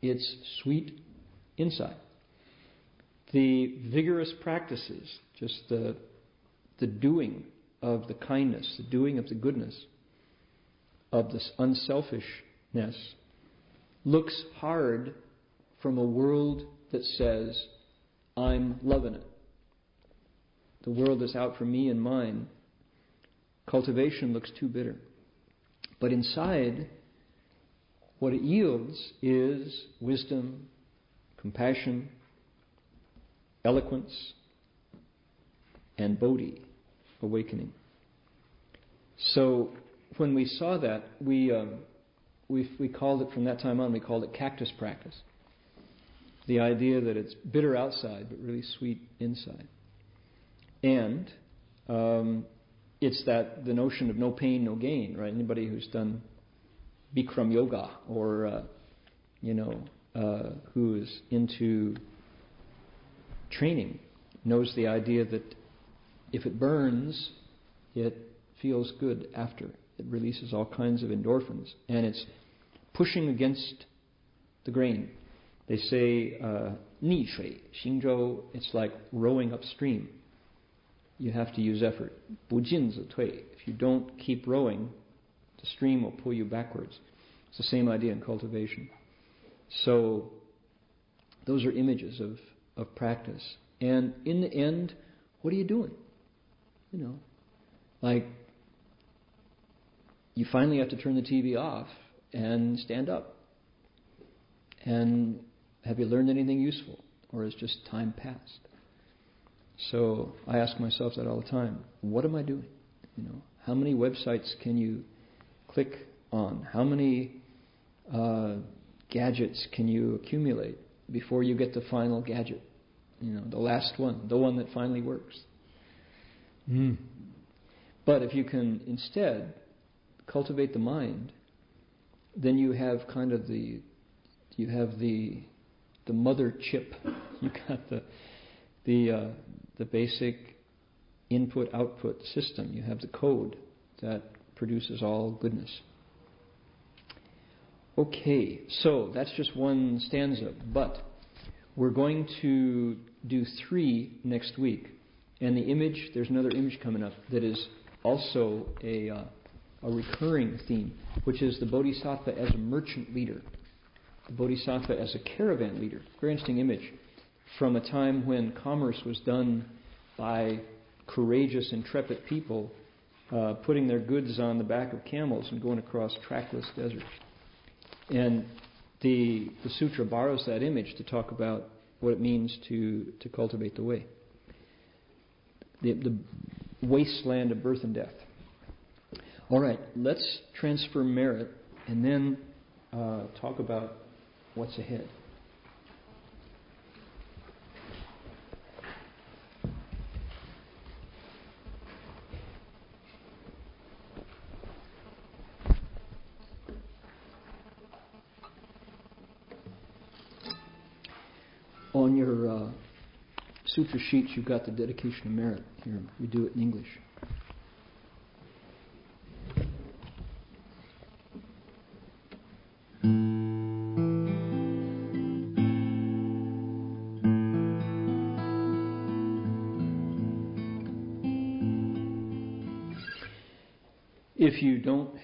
[0.00, 0.98] it's sweet
[1.58, 1.96] inside.
[3.32, 5.94] The vigorous practices, just the,
[6.80, 7.44] the doing
[7.82, 9.78] of the kindness, the doing of the goodness,
[11.12, 12.96] of this unselfishness
[14.06, 15.14] looks hard
[15.82, 16.62] from a world
[16.92, 17.62] that says,
[18.38, 19.26] I'm loving it.
[20.84, 22.46] The world is out for me and mine.
[23.68, 24.94] Cultivation looks too bitter.
[26.00, 26.88] But inside,
[28.20, 30.68] what it yields is wisdom,
[31.36, 32.08] compassion,
[33.64, 34.32] eloquence,
[35.98, 36.62] and bodhi,
[37.20, 37.72] awakening.
[39.32, 39.70] So
[40.16, 41.74] when we saw that, we, um,
[42.48, 45.16] we, we called it from that time on, we called it cactus practice.
[46.48, 49.68] The idea that it's bitter outside, but really sweet inside.
[50.82, 51.30] And
[51.88, 52.46] um,
[53.00, 55.32] it's that the notion of no pain, no gain, right?
[55.32, 56.22] Anybody who's done
[57.16, 58.62] Bikram yoga or, uh,
[59.40, 59.82] you know,
[60.14, 61.96] uh, who is into
[63.50, 64.00] training
[64.44, 65.54] knows the idea that
[66.32, 67.30] if it burns,
[67.94, 68.16] it
[68.60, 69.66] feels good after.
[69.98, 72.24] It releases all kinds of endorphins, and it's
[72.94, 73.84] pushing against
[74.64, 75.10] the grain.
[75.67, 76.71] They say uh,
[77.01, 80.09] 逆水, xingzhou, it's like rowing upstream.
[81.17, 82.11] You have to use effort.
[82.47, 83.45] 不进则退.
[83.55, 84.89] If you don't keep rowing,
[85.61, 86.99] the stream will pull you backwards.
[87.49, 88.89] It's the same idea in cultivation.
[89.85, 90.31] So,
[91.45, 92.39] those are images of,
[92.75, 93.43] of practice.
[93.79, 94.93] And in the end,
[95.41, 95.91] what are you doing?
[96.91, 97.15] You know,
[98.01, 98.25] like
[100.35, 101.87] you finally have to turn the TV off
[102.33, 103.35] and stand up.
[104.85, 105.39] And
[105.84, 106.98] have you learned anything useful?
[107.32, 108.60] Or is just time passed?
[109.90, 111.84] So I ask myself that all the time.
[112.00, 112.64] What am I doing?
[113.16, 115.04] You know, how many websites can you
[115.68, 115.92] click
[116.32, 116.66] on?
[116.72, 117.42] How many
[118.12, 118.56] uh,
[119.10, 120.78] gadgets can you accumulate
[121.12, 122.62] before you get the final gadget?
[123.20, 125.38] You know, the last one, the one that finally works.
[126.70, 126.96] Mm.
[128.06, 129.54] But if you can instead
[130.26, 131.32] cultivate the mind
[132.38, 133.80] then you have kind of the
[134.56, 135.42] you have the
[136.08, 136.94] the mother chip.
[137.40, 138.02] You got the
[138.84, 139.26] the uh,
[139.78, 140.56] the basic
[141.30, 142.72] input output system.
[142.74, 143.54] You have the code
[144.02, 144.22] that
[144.56, 145.70] produces all goodness.
[147.96, 151.02] Okay, so that's just one stanza, but
[151.76, 154.88] we're going to do three next week.
[155.40, 157.68] And the image, there's another image coming up that is
[158.02, 159.24] also a, uh,
[159.82, 160.92] a recurring theme,
[161.24, 163.42] which is the Bodhisattva as a merchant leader,
[164.28, 166.00] the Bodhisattva as a caravan leader.
[166.20, 166.92] Very interesting image
[167.58, 169.64] from a time when commerce was done
[170.16, 170.60] by
[171.06, 172.70] courageous, intrepid people
[173.32, 177.04] uh, putting their goods on the back of camels and going across trackless deserts.
[178.10, 178.44] And
[179.00, 181.64] the, the sutra borrows that image to talk about
[182.00, 184.06] what it means to, to cultivate the way.
[185.82, 186.18] The, the
[186.82, 188.12] wasteland of birth and death.
[189.50, 191.50] All right, let's transfer merit
[191.86, 192.38] and then
[192.92, 193.92] uh, talk about
[194.54, 195.08] what's ahead.
[211.94, 212.70] On your uh,
[213.66, 215.62] sutra sheets, you've got the dedication of merit.
[215.84, 216.86] Here, we do it in English.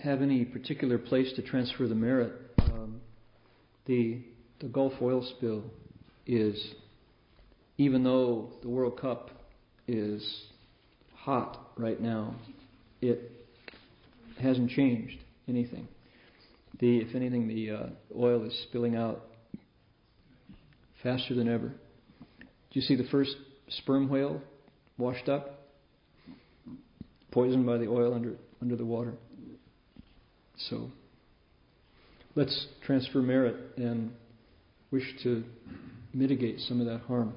[0.05, 3.01] Have any particular place to transfer the merit, um,
[3.87, 4.21] the
[4.61, 5.65] the Gulf oil spill
[6.27, 6.75] is,
[7.79, 9.31] even though the World Cup
[9.89, 10.23] is
[11.17, 12.35] hot right now,
[13.01, 13.33] it
[14.41, 15.19] hasn't changed
[15.49, 15.89] anything.
[16.81, 17.87] The, if anything, the uh,
[18.17, 19.23] oil is spilling out
[21.03, 21.69] faster than ever.
[21.69, 23.35] Do you see the first
[23.69, 24.41] sperm whale
[24.99, 25.67] washed up,
[27.33, 29.15] poisoned by the oil under under the water?
[30.57, 30.91] So
[32.35, 34.13] let's transfer merit and
[34.91, 35.45] wish to
[36.13, 37.35] mitigate some of that harm.